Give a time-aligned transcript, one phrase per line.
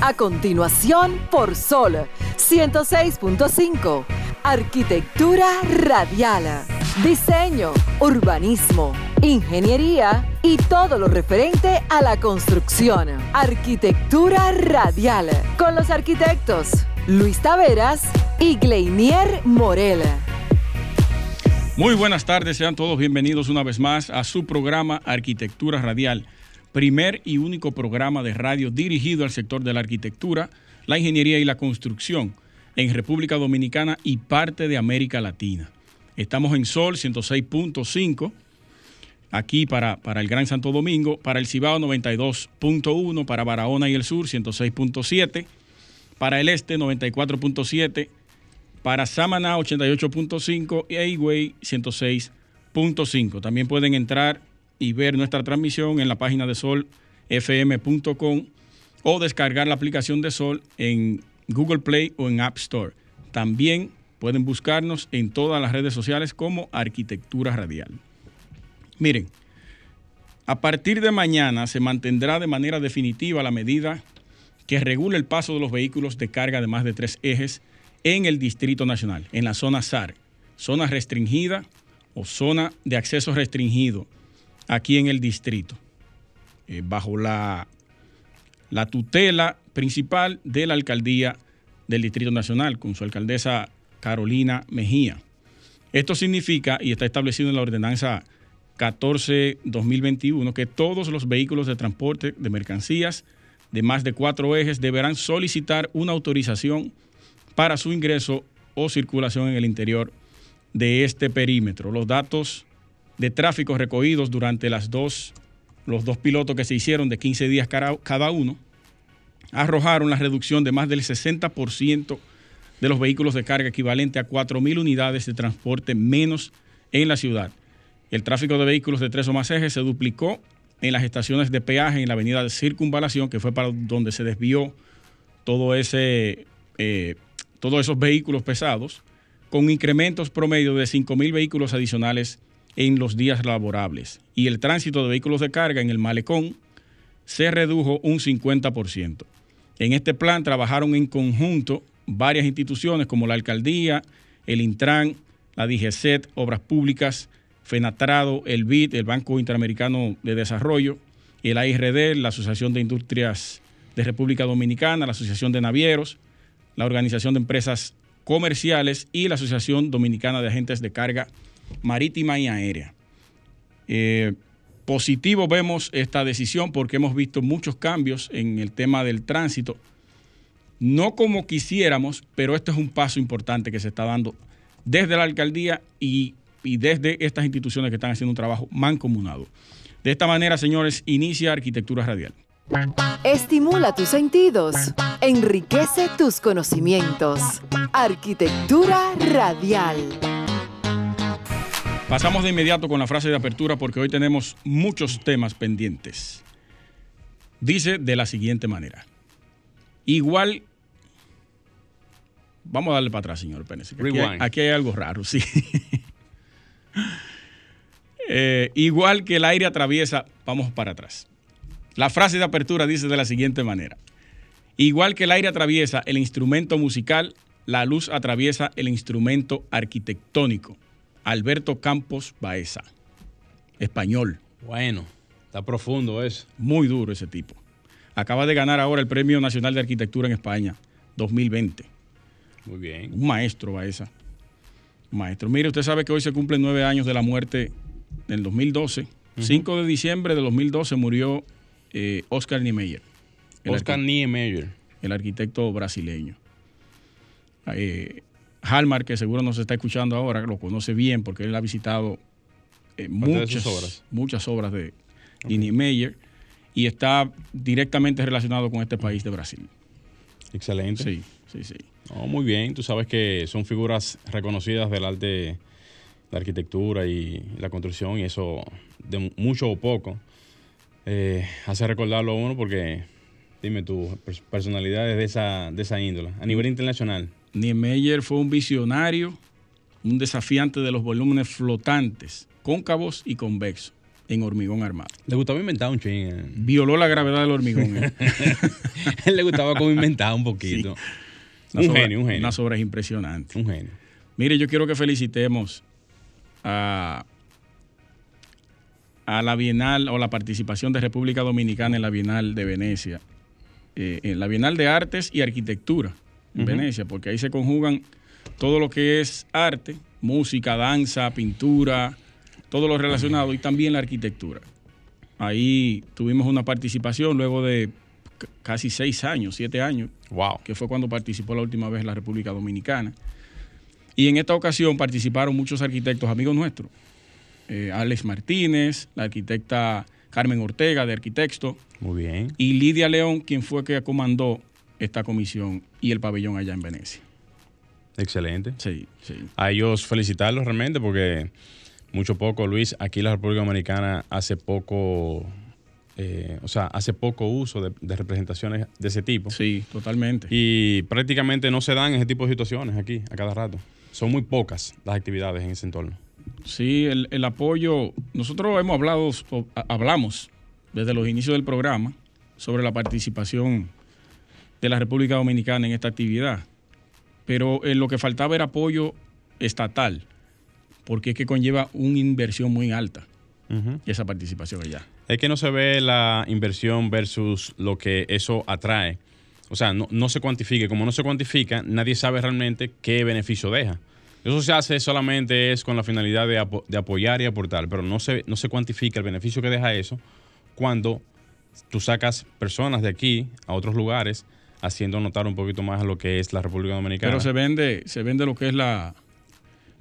[0.00, 4.04] A continuación, por Sol 106.5.
[4.44, 6.64] Arquitectura radial.
[7.02, 13.08] Diseño, urbanismo, ingeniería y todo lo referente a la construcción.
[13.32, 15.30] Arquitectura radial.
[15.58, 18.02] Con los arquitectos Luis Taveras
[18.38, 20.02] y Gleinier Morel.
[21.76, 26.26] Muy buenas tardes, sean todos bienvenidos una vez más a su programa Arquitectura Radial,
[26.78, 30.48] primer y único programa de radio dirigido al sector de la arquitectura,
[30.86, 32.34] la ingeniería y la construcción
[32.76, 35.72] en República Dominicana y parte de América Latina.
[36.16, 38.30] Estamos en Sol 106.5,
[39.32, 44.04] aquí para, para el Gran Santo Domingo, para el Cibao 92.1, para Barahona y el
[44.04, 45.46] Sur 106.7,
[46.16, 48.08] para el Este 94.7,
[48.84, 53.40] para Samaná 88.5 y Higüey 106.5.
[53.40, 54.47] También pueden entrar
[54.78, 58.46] y ver nuestra transmisión en la página de solfm.com
[59.02, 62.92] o descargar la aplicación de Sol en Google Play o en App Store.
[63.32, 67.90] También pueden buscarnos en todas las redes sociales como Arquitectura Radial.
[68.98, 69.28] Miren,
[70.46, 74.02] a partir de mañana se mantendrá de manera definitiva la medida
[74.66, 77.62] que regula el paso de los vehículos de carga de más de tres ejes
[78.04, 80.14] en el Distrito Nacional, en la zona SAR,
[80.56, 81.64] zona restringida
[82.14, 84.06] o zona de acceso restringido
[84.68, 85.74] aquí en el distrito,
[86.68, 87.66] eh, bajo la,
[88.70, 91.36] la tutela principal de la alcaldía
[91.88, 95.20] del Distrito Nacional, con su alcaldesa Carolina Mejía.
[95.92, 98.24] Esto significa, y está establecido en la ordenanza
[98.78, 103.24] 14-2021, que todos los vehículos de transporte de mercancías
[103.72, 106.92] de más de cuatro ejes deberán solicitar una autorización
[107.54, 110.12] para su ingreso o circulación en el interior
[110.72, 111.90] de este perímetro.
[111.90, 112.64] Los datos
[113.18, 115.34] de tráfico recogidos durante las dos,
[115.86, 118.56] los dos pilotos que se hicieron de 15 días cada uno
[119.52, 122.18] arrojaron la reducción de más del 60%
[122.80, 126.52] de los vehículos de carga equivalente a 4.000 unidades de transporte menos
[126.92, 127.50] en la ciudad.
[128.10, 130.40] El tráfico de vehículos de tres o más ejes se duplicó
[130.80, 134.24] en las estaciones de peaje en la avenida de Circunvalación, que fue para donde se
[134.24, 134.72] desvió
[135.44, 136.46] todo ese
[136.78, 137.16] eh,
[137.58, 139.02] todos esos vehículos pesados,
[139.50, 142.38] con incrementos promedio de 5.000 vehículos adicionales
[142.78, 144.20] en los días laborables.
[144.36, 146.56] Y el tránsito de vehículos de carga en el malecón
[147.24, 149.24] se redujo un 50%.
[149.80, 154.02] En este plan trabajaron en conjunto varias instituciones como la alcaldía,
[154.46, 155.16] el Intran,
[155.56, 157.28] la DGCET, Obras Públicas,
[157.64, 160.98] FENATRADO, el BID, el Banco Interamericano de Desarrollo,
[161.42, 163.60] el AIRD, la Asociación de Industrias
[163.96, 166.16] de República Dominicana, la Asociación de Navieros,
[166.76, 171.26] la Organización de Empresas Comerciales y la Asociación Dominicana de Agentes de Carga
[171.82, 172.94] Marítima y Aérea.
[173.86, 174.34] Eh,
[174.84, 179.76] positivo vemos esta decisión porque hemos visto muchos cambios en el tema del tránsito.
[180.80, 184.34] No como quisiéramos, pero este es un paso importante que se está dando
[184.84, 189.46] desde la alcaldía y, y desde estas instituciones que están haciendo un trabajo mancomunado.
[190.04, 192.32] De esta manera, señores, inicia Arquitectura Radial.
[193.24, 194.76] Estimula tus sentidos,
[195.20, 197.40] enriquece tus conocimientos.
[197.92, 199.96] Arquitectura radial.
[202.08, 206.42] Pasamos de inmediato con la frase de apertura porque hoy tenemos muchos temas pendientes.
[207.60, 209.04] Dice de la siguiente manera.
[210.06, 210.62] Igual...
[212.64, 213.94] Vamos a darle para atrás, señor Pérez.
[214.40, 215.42] Aquí, hay algo raro, sí.
[218.30, 221.26] Eh, igual que el aire atraviesa, vamos para atrás.
[221.94, 223.96] La frase de apertura dice de la siguiente manera.
[224.76, 230.76] Igual que el aire atraviesa el instrumento musical, la luz atraviesa el instrumento arquitectónico.
[231.28, 232.82] Alberto Campos Baeza,
[233.78, 234.38] español.
[234.66, 235.04] Bueno,
[235.44, 236.46] está profundo eso.
[236.56, 237.54] Muy duro ese tipo.
[238.14, 240.74] Acaba de ganar ahora el Premio Nacional de Arquitectura en España,
[241.16, 241.84] 2020.
[242.64, 243.12] Muy bien.
[243.12, 244.08] Un maestro Baeza.
[245.12, 245.50] Un maestro.
[245.50, 247.72] Mire, usted sabe que hoy se cumplen nueve años de la muerte
[248.26, 249.06] del 2012.
[249.38, 251.44] 5 de diciembre de 2012 murió
[251.92, 253.02] eh, Oscar Niemeyer.
[253.66, 254.70] Oscar Niemeyer.
[255.02, 256.36] El arquitecto brasileño.
[257.66, 258.22] Eh,
[258.62, 262.18] Halmar, que seguro nos está escuchando ahora, lo conoce bien porque él ha visitado
[262.96, 264.02] eh, muchas, obras.
[264.10, 264.92] muchas obras de,
[265.44, 266.16] Niemeyer
[266.74, 269.68] y está directamente relacionado con este país de Brasil.
[270.52, 271.02] Excelente.
[271.02, 271.22] Sí,
[271.52, 271.76] sí, sí.
[272.26, 275.56] muy bien, tú sabes que son figuras reconocidas del arte,
[276.30, 278.64] la arquitectura y la construcción y eso
[279.08, 280.18] de mucho o poco
[281.10, 283.04] eh, hace recordarlo a uno porque,
[283.62, 284.18] dime tú,
[284.50, 287.30] personalidades de esa, de esa índole, a nivel internacional.
[287.60, 289.36] Niemeyer fue un visionario,
[290.04, 293.92] un desafiante de los volúmenes flotantes, cóncavos y convexos.
[294.28, 295.08] en hormigón armado.
[295.26, 296.28] Le gustaba inventar un ching.
[296.28, 296.44] eh.
[296.54, 297.96] Violó la gravedad del hormigón.
[297.96, 298.12] ¿eh?
[299.24, 300.94] Él le gustaba como inventar un poquito.
[301.72, 302.40] Un genio, un genio.
[302.40, 303.56] Unas obras impresionantes.
[303.56, 303.90] Un genio.
[304.36, 305.82] Mire, yo quiero que felicitemos
[306.62, 307.24] a,
[309.26, 313.20] a la Bienal o la participación de República Dominicana en la Bienal de Venecia,
[313.96, 316.14] eh, en la Bienal de Artes y Arquitectura
[316.54, 316.64] en.
[316.64, 318.02] Venecia, porque ahí se conjugan
[318.58, 322.16] todo lo que es arte, música, danza, pintura,
[322.68, 324.60] todo lo relacionado y también la arquitectura.
[325.38, 327.90] Ahí tuvimos una participación luego de
[328.62, 330.60] casi seis años, siete años, Wow.
[330.64, 333.12] que fue cuando participó la última vez la República Dominicana.
[334.16, 336.90] Y en esta ocasión participaron muchos arquitectos amigos nuestros.
[337.68, 342.52] Eh, Alex Martínez, la arquitecta Carmen Ortega de Arquitecto Muy bien.
[342.58, 344.60] y Lidia León, quien fue que comandó
[344.98, 347.20] esta comisión y el pabellón allá en Venecia.
[348.16, 348.74] Excelente.
[348.78, 349.34] Sí, sí.
[349.56, 351.50] A ellos felicitarlos realmente porque
[352.12, 355.46] mucho poco, Luis, aquí la República Dominicana hace poco,
[356.16, 359.50] eh, o sea, hace poco uso de, de representaciones de ese tipo.
[359.50, 360.48] Sí, totalmente.
[360.50, 363.78] Y prácticamente no se dan ese tipo de situaciones aquí a cada rato.
[364.10, 366.16] Son muy pocas las actividades en ese entorno.
[366.64, 368.12] Sí, el, el apoyo.
[368.32, 369.30] Nosotros hemos hablado,
[369.88, 370.50] hablamos
[370.92, 372.12] desde los inicios del programa
[372.56, 373.90] sobre la participación
[374.80, 376.60] de la República Dominicana en esta actividad.
[377.46, 379.14] Pero eh, lo que faltaba era apoyo
[379.58, 380.22] estatal,
[381.04, 383.26] porque es que conlleva una inversión muy alta
[384.06, 385.04] esa participación allá.
[385.28, 389.18] Es que no se ve la inversión versus lo que eso atrae.
[389.68, 390.88] O sea, no, no se cuantifica.
[390.88, 393.98] Como no se cuantifica, nadie sabe realmente qué beneficio deja.
[394.42, 398.02] Eso se hace solamente es con la finalidad de, apo- de apoyar y aportar, pero
[398.02, 400.18] no se, no se cuantifica el beneficio que deja eso
[400.74, 401.20] cuando
[401.90, 404.46] tú sacas personas de aquí a otros lugares
[404.80, 407.30] haciendo notar un poquito más lo que es la República Dominicana.
[407.32, 409.14] Pero se vende, se vende lo que es la,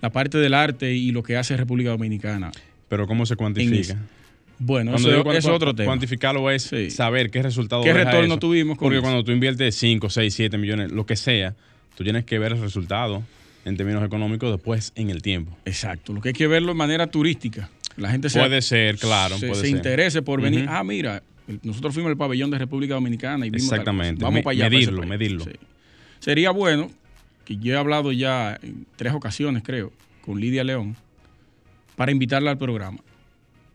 [0.01, 2.51] la parte del arte y lo que hace República Dominicana.
[2.89, 3.97] Pero ¿cómo se cuantifica?
[4.59, 5.85] Bueno, Cuando eso digo es otro tema.
[5.87, 6.89] Cuantificarlo es Sí.
[6.89, 8.39] saber qué resultado ¿Qué retorno eso.
[8.39, 9.03] tuvimos con Porque eso?
[9.03, 11.53] cuando tú inviertes 5, 6, 7 millones, lo que sea,
[11.95, 13.21] tú tienes que ver el resultado
[13.65, 15.55] en términos económicos después en el tiempo.
[15.65, 17.69] Exacto, lo que hay que verlo de manera turística.
[17.97, 19.75] La gente se, Puede ser, claro, se, puede se ser.
[19.75, 20.65] interese por venir.
[20.69, 21.21] Ah, mira,
[21.63, 24.23] nosotros fuimos al pabellón de República Dominicana y vimos Exactamente.
[24.23, 24.69] Vamos para allá.
[24.69, 25.45] medirlo, medirlo.
[25.45, 25.51] Sí.
[26.19, 26.89] Sería bueno,
[27.45, 29.91] que yo he hablado ya en tres ocasiones, creo,
[30.21, 30.95] con Lidia León,
[31.95, 32.99] para invitarla al programa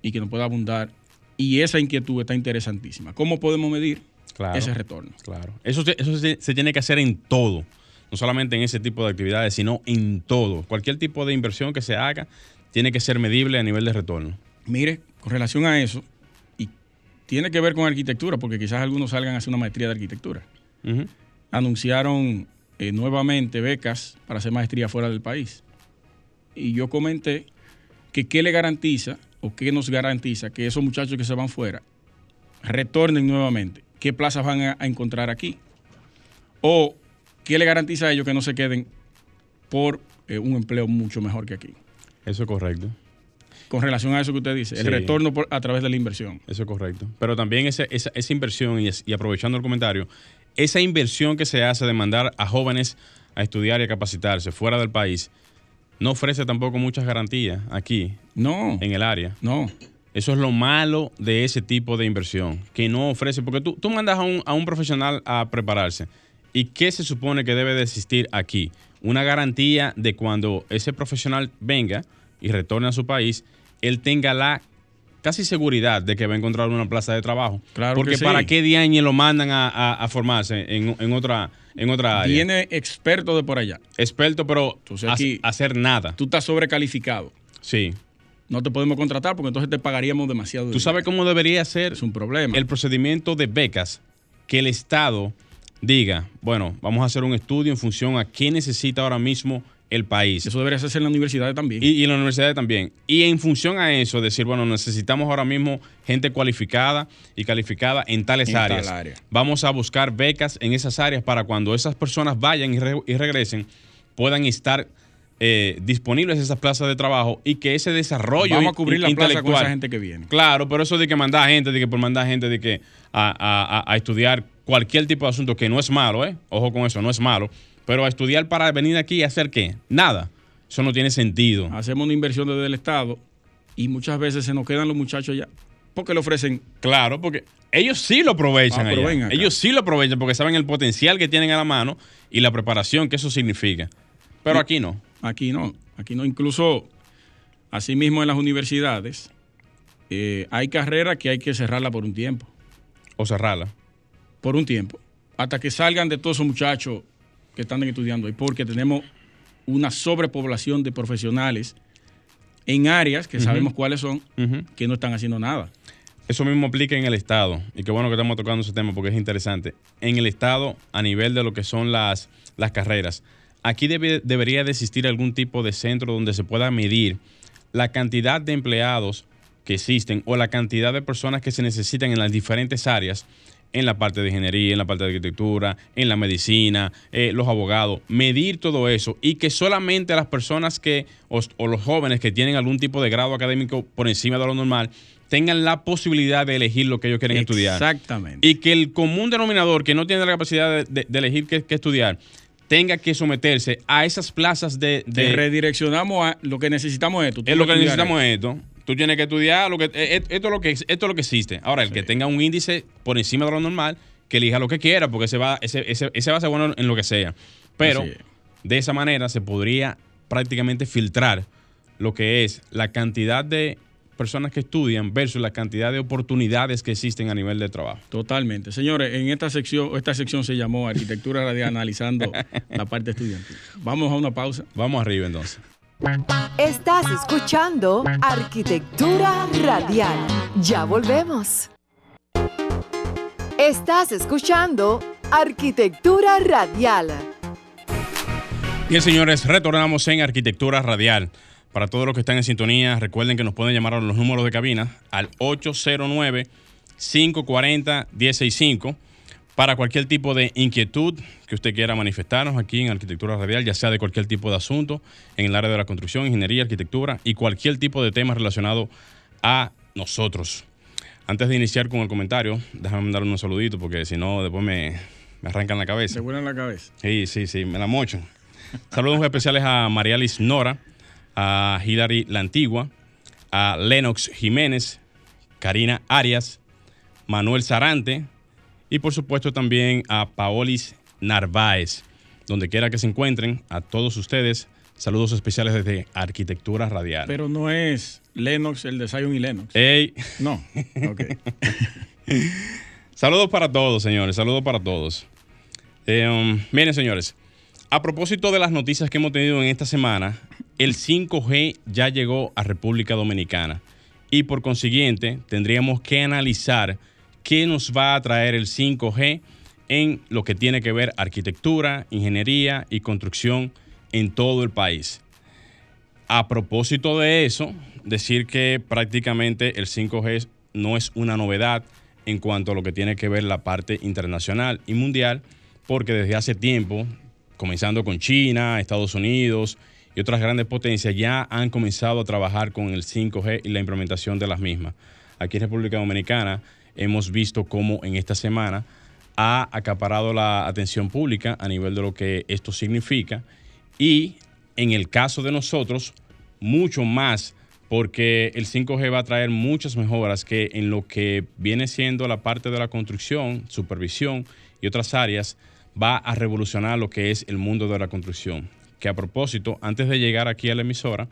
[0.02, 0.90] y que nos pueda abundar.
[1.36, 3.14] Y esa inquietud está interesantísima.
[3.14, 4.02] ¿Cómo podemos medir
[4.34, 4.58] Claro.
[4.58, 5.10] ese retorno?
[5.22, 5.52] Claro.
[5.64, 7.64] Eso, se- eso se, se tiene que hacer en todo.
[8.10, 10.62] No solamente en ese tipo de actividades, sino en todo.
[10.64, 12.28] Cualquier tipo de inversión que se haga
[12.70, 14.36] tiene que ser medible a nivel de retorno.
[14.66, 16.04] Mire, con relación a eso,
[17.32, 20.42] tiene que ver con arquitectura, porque quizás algunos salgan a hacer una maestría de arquitectura.
[21.50, 22.46] Anunciaron
[22.78, 25.64] eh, nuevamente becas para hacer maestría fuera del país.
[26.54, 27.46] Y yo comenté
[28.12, 31.80] que qué le garantiza o qué nos garantiza que esos muchachos que se van fuera
[32.62, 33.82] retornen nuevamente.
[33.98, 35.56] ¿Qué plazas van a, a encontrar aquí?
[36.60, 36.94] O
[37.44, 38.86] qué le garantiza a ellos que no se queden
[39.70, 41.72] por eh, un empleo mucho mejor que aquí.
[42.26, 42.90] Eso es correcto.
[43.72, 44.88] Con relación a eso que usted dice, el Sí.
[44.90, 46.42] retorno por- a través de la inversión.
[46.46, 47.06] Eso es correcto.
[47.18, 50.08] Pero también esa, esa inversión, y, es- y aprovechando el comentario,
[50.56, 52.98] esa inversión que se hace de mandar a jóvenes
[53.34, 55.30] a estudiar y a capacitarse fuera del país,
[56.00, 59.34] no ofrece tampoco muchas garantías aquí, No, en el área.
[59.40, 59.70] no.
[60.12, 63.88] Eso es lo malo de ese tipo de inversión, que no ofrece, porque tú, tú
[63.88, 66.06] mandas a un, a un profesional a prepararse.
[66.52, 68.70] ¿Y qué se supone que debe de existir aquí?
[69.00, 72.04] Una garantía de cuando ese profesional venga
[72.42, 73.42] y retorne a su país,
[73.82, 74.62] él tenga la
[75.20, 77.60] casi seguridad de que va a encontrar una plaza de trabajo.
[77.74, 78.24] Claro Porque que sí.
[78.24, 82.32] para qué diañe lo mandan a, a- a formarse en, en otra, en otra área.
[82.34, 83.78] Viene experto de por allá.
[83.96, 86.14] Experto, pero Entonces hacer nada.
[86.16, 87.32] Tú estás sobrecalificado.
[87.60, 87.92] Sí.
[88.48, 90.66] no te podemos contratar porque entonces te pagaríamos demasiado.
[90.66, 90.80] ¿Tú dinero.
[90.84, 92.56] sabes cómo debería ser Es un problema.
[92.58, 94.00] el procedimiento de becas?
[94.48, 95.32] Que el Estado
[95.80, 99.62] diga, bueno, vamos a hacer un estudio en función a qué necesita ahora mismo
[99.94, 100.46] el país.
[100.46, 101.82] Eso debería hacerse en las universidades también.
[101.82, 102.92] Y, y en la universidad también.
[103.06, 108.24] Y en función a eso, decir, bueno, necesitamos ahora mismo gente cualificada y calificada en
[108.24, 108.88] tales En tal áreas.
[108.88, 109.14] área.
[109.30, 113.14] Vamos a buscar becas en esas áreas para cuando esas personas vayan y, re- y
[113.16, 113.66] regresen,
[114.14, 114.88] puedan estar
[115.44, 119.42] eh, disponibles esas plazas de trabajo y que ese desarrollo Vamos a cubrir la plaza
[119.42, 120.26] con esa gente que viene.
[120.28, 122.80] Claro, pero eso de que mandar gente, de que por mandar gente, de que
[123.12, 126.36] a, a- a- a estudiar cualquier tipo de asunto que no es malo, ¿eh?
[126.48, 127.50] Ojo con eso, no es malo.
[127.84, 129.76] Pero a estudiar para venir aquí y hacer qué?
[129.88, 130.30] Nada.
[130.68, 131.68] Eso no tiene sentido.
[131.72, 133.18] Hacemos una inversión desde el Estado
[133.76, 135.48] y muchas veces se nos quedan los muchachos ya
[135.94, 136.62] porque le ofrecen.
[136.80, 138.86] Claro, porque ellos sí lo aprovechan.
[138.86, 139.28] Ah, allá.
[139.30, 141.98] Ellos sí lo aprovechan porque saben el potencial que tienen a la mano
[142.30, 143.90] y la preparación que eso significa.
[144.42, 145.00] Pero aquí no.
[145.20, 145.74] Aquí no.
[145.96, 146.24] Aquí no.
[146.24, 146.88] Incluso,
[147.70, 149.30] asimismo en las universidades,
[150.10, 152.46] eh, hay carreras que hay que cerrarla por un tiempo.
[153.16, 153.68] O cerrarla.
[154.40, 154.98] Por un tiempo.
[155.36, 157.02] Hasta que salgan de todos esos muchachos
[157.54, 159.02] que están estudiando ahí, porque tenemos
[159.66, 161.76] una sobrepoblación de profesionales
[162.66, 164.22] en áreas que sabemos cuáles son,
[164.76, 165.70] que no están haciendo nada.
[166.28, 169.10] Eso mismo aplica en el Estado, y qué bueno que estamos tocando ese tema porque
[169.10, 169.74] es interesante.
[170.00, 173.22] En el Estado, a nivel de lo que son las, las carreras,
[173.62, 177.18] aquí debería de existir algún tipo de centro donde se pueda medir
[177.72, 179.24] la cantidad de empleados
[179.64, 183.26] que existen o la cantidad de personas que se necesitan en las diferentes áreas,
[183.72, 187.48] en la parte de ingeniería, en la parte de arquitectura, en la medicina, eh, los
[187.48, 192.56] abogados, medir todo eso y que solamente las personas que, o, los jóvenes que tienen
[192.56, 194.90] algún tipo de grado académico por encima de lo normal,
[195.28, 197.74] tengan la posibilidad de elegir lo que ellos quieren estudiar.
[197.74, 198.46] Exactamente.
[198.46, 202.18] Y que el común denominador que no tiene la capacidad de, elegir qué, estudiar,
[202.68, 205.04] tenga que someterse a esas plazas de...
[205.06, 207.42] de redireccionamos a lo que necesitamos esto.
[207.46, 208.58] Es lo que necesitamos esto.
[208.84, 211.14] Tú tienes que estudiar lo que, eh, eh, esto, es lo que, esto es lo
[211.14, 211.60] que existe.
[211.62, 213.96] Ahora, el que tenga un índice por encima de lo normal,
[214.28, 216.74] que elija lo que quiera, porque ese va, ese, ese, ese va a ser bueno
[216.76, 217.34] en lo que sea.
[217.76, 218.04] Pero
[218.64, 219.98] de esa manera se podría
[220.28, 221.44] prácticamente filtrar
[221.98, 223.78] lo que es la cantidad de
[224.16, 228.00] personas que estudian versus la cantidad de oportunidades que existen a nivel de trabajo.
[228.08, 228.72] Totalmente.
[228.72, 232.30] Señores, en esta sección, esta sección se llamó Arquitectura Radial analizando
[232.70, 233.56] la parte estudiantil.
[233.78, 234.64] Vamos a una pausa.
[234.74, 235.58] Vamos arriba entonces.
[236.58, 240.26] Estás escuchando Arquitectura Radial.
[240.60, 241.70] Ya volvemos.
[243.58, 247.08] Estás escuchando Arquitectura Radial.
[248.88, 251.30] Bien, señores, retornamos en Arquitectura Radial.
[251.72, 254.44] Para todos los que están en sintonía, recuerden que nos pueden llamar a los números
[254.44, 256.46] de cabina al 809
[256.98, 258.96] 540 165
[259.54, 263.90] para cualquier tipo de inquietud que usted quiera manifestarnos aquí en Arquitectura Radial, ya sea
[263.90, 265.02] de cualquier tipo de asunto
[265.36, 268.88] en el área de la construcción, ingeniería, arquitectura y cualquier tipo de tema relacionado
[269.42, 270.64] a nosotros.
[271.26, 274.98] Antes de iniciar con el comentario, déjame mandar unos saluditos porque si no, después me,
[275.42, 276.14] me arrancan la cabeza.
[276.14, 276.92] Se vuelan la cabeza.
[276.96, 278.20] Sí, sí, sí, me la mocho.
[278.90, 280.78] Saludos especiales a Marialis Nora,
[281.36, 282.88] a Hilary La Antigua,
[283.50, 284.98] a Lennox Jiménez,
[285.58, 286.58] Karina Arias,
[287.26, 288.24] Manuel Sarante,
[288.92, 292.04] y por supuesto también a Paolis Narváez.
[292.46, 294.68] Donde quiera que se encuentren, a todos ustedes,
[294.98, 297.24] saludos especiales desde Arquitectura Radial.
[297.26, 299.74] Pero no es Lennox el de Zion y Lennox.
[299.74, 300.12] Ey.
[300.40, 300.62] No,
[301.08, 301.22] ok.
[303.14, 305.26] saludos para todos, señores, saludos para todos.
[306.06, 307.34] Eh, um, miren, señores,
[307.88, 310.38] a propósito de las noticias que hemos tenido en esta semana,
[310.76, 313.80] el 5G ya llegó a República Dominicana
[314.30, 316.98] y por consiguiente tendríamos que analizar
[317.42, 319.40] qué nos va a traer el 5G
[319.88, 323.72] en lo que tiene que ver arquitectura, ingeniería y construcción
[324.12, 325.20] en todo el país.
[326.28, 331.84] A propósito de eso, decir que prácticamente el 5G no es una novedad
[332.24, 335.42] en cuanto a lo que tiene que ver la parte internacional y mundial,
[335.86, 337.06] porque desde hace tiempo,
[337.56, 339.76] comenzando con China, Estados Unidos
[340.14, 344.38] y otras grandes potencias, ya han comenzado a trabajar con el 5G y la implementación
[344.38, 344.94] de las mismas.
[345.38, 346.62] Aquí en República Dominicana
[346.96, 348.84] hemos visto cómo en esta semana
[349.36, 353.42] ha acaparado la atención pública a nivel de lo que esto significa
[353.98, 354.36] y
[354.76, 356.14] en el caso de nosotros,
[356.60, 357.54] mucho más
[357.88, 362.42] porque el 5G va a traer muchas mejoras que en lo que viene siendo la
[362.42, 364.46] parte de la construcción, supervisión
[364.80, 365.58] y otras áreas,
[366.00, 368.70] va a revolucionar lo que es el mundo de la construcción.
[368.98, 371.28] Que a propósito, antes de llegar aquí a la emisora,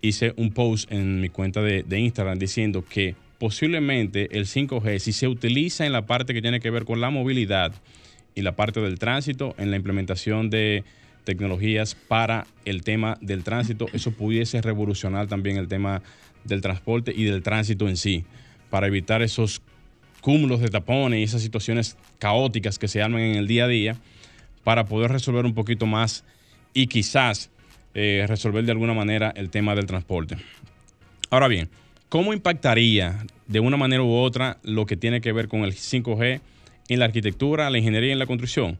[0.00, 5.12] hice un post en mi cuenta de, de Instagram diciendo que posiblemente el 5G, si
[5.12, 7.72] se utiliza en la parte que tiene que ver con la movilidad
[8.34, 10.84] y la parte del tránsito, en la implementación de
[11.24, 16.02] tecnologías para el tema del tránsito, eso pudiese revolucionar también el tema
[16.44, 18.24] del transporte y del tránsito en sí,
[18.70, 19.62] para evitar esos
[20.20, 23.96] cúmulos de tapones y esas situaciones caóticas que se arman en el día a día,
[24.62, 26.24] para poder resolver un poquito más
[26.72, 27.50] y quizás
[27.94, 30.36] eh, resolver de alguna manera el tema del transporte.
[31.30, 31.68] Ahora bien,
[32.08, 36.40] ¿cómo impactaría de una manera u otra lo que tiene que ver con el 5G
[36.88, 38.78] en la arquitectura, la ingeniería y en la construcción.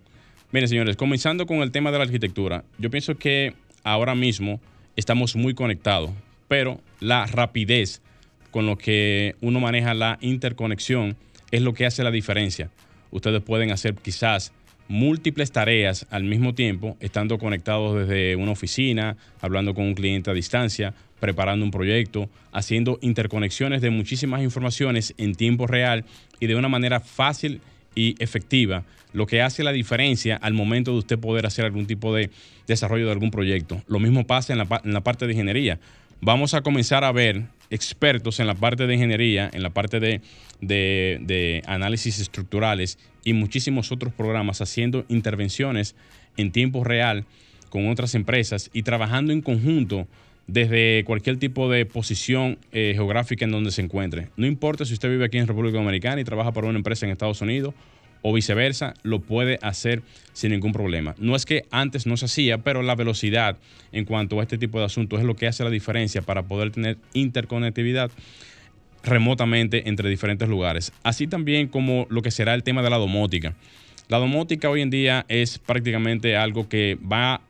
[0.52, 4.60] Miren, señores, comenzando con el tema de la arquitectura, yo pienso que ahora mismo
[4.96, 6.10] estamos muy conectados,
[6.48, 8.02] pero la rapidez
[8.50, 11.16] con lo que uno maneja la interconexión
[11.50, 12.70] es lo que hace la diferencia.
[13.10, 14.52] Ustedes pueden hacer quizás
[14.88, 20.34] múltiples tareas al mismo tiempo, estando conectados desde una oficina, hablando con un cliente a
[20.34, 26.04] distancia, preparando un proyecto, haciendo interconexiones de muchísimas informaciones en tiempo real
[26.38, 27.60] y de una manera fácil
[27.94, 32.14] y efectiva, lo que hace la diferencia al momento de usted poder hacer algún tipo
[32.14, 32.30] de
[32.66, 33.80] desarrollo de algún proyecto.
[33.86, 35.78] Lo mismo pasa en la, parte de ingeniería.
[36.26, 40.22] Vamos a comenzar a ver expertos en la parte de ingeniería, en la parte de,
[40.62, 45.94] de análisis estructurales y muchísimos otros programas haciendo intervenciones
[46.38, 47.26] en tiempo real
[47.68, 50.08] con otras empresas y trabajando en conjunto
[50.46, 54.28] desde cualquier tipo de posición eh, geográfica en donde se encuentre.
[54.38, 57.12] No importa si usted vive aquí en República Dominicana y trabaja para una empresa en
[57.12, 57.74] Estados Unidos
[58.26, 60.00] o viceversa, lo puede hacer
[60.32, 61.14] sin ningún problema.
[61.18, 63.58] No es que antes no se hacía, pero la velocidad
[63.92, 66.70] en cuanto a este tipo de asuntos es lo que hace la diferencia para poder
[66.70, 68.10] tener interconectividad
[69.02, 70.90] remotamente entre diferentes lugares.
[71.02, 73.54] Así también como lo que será el tema de la domótica.
[74.08, 77.42] La domótica hoy en día es prácticamente algo que va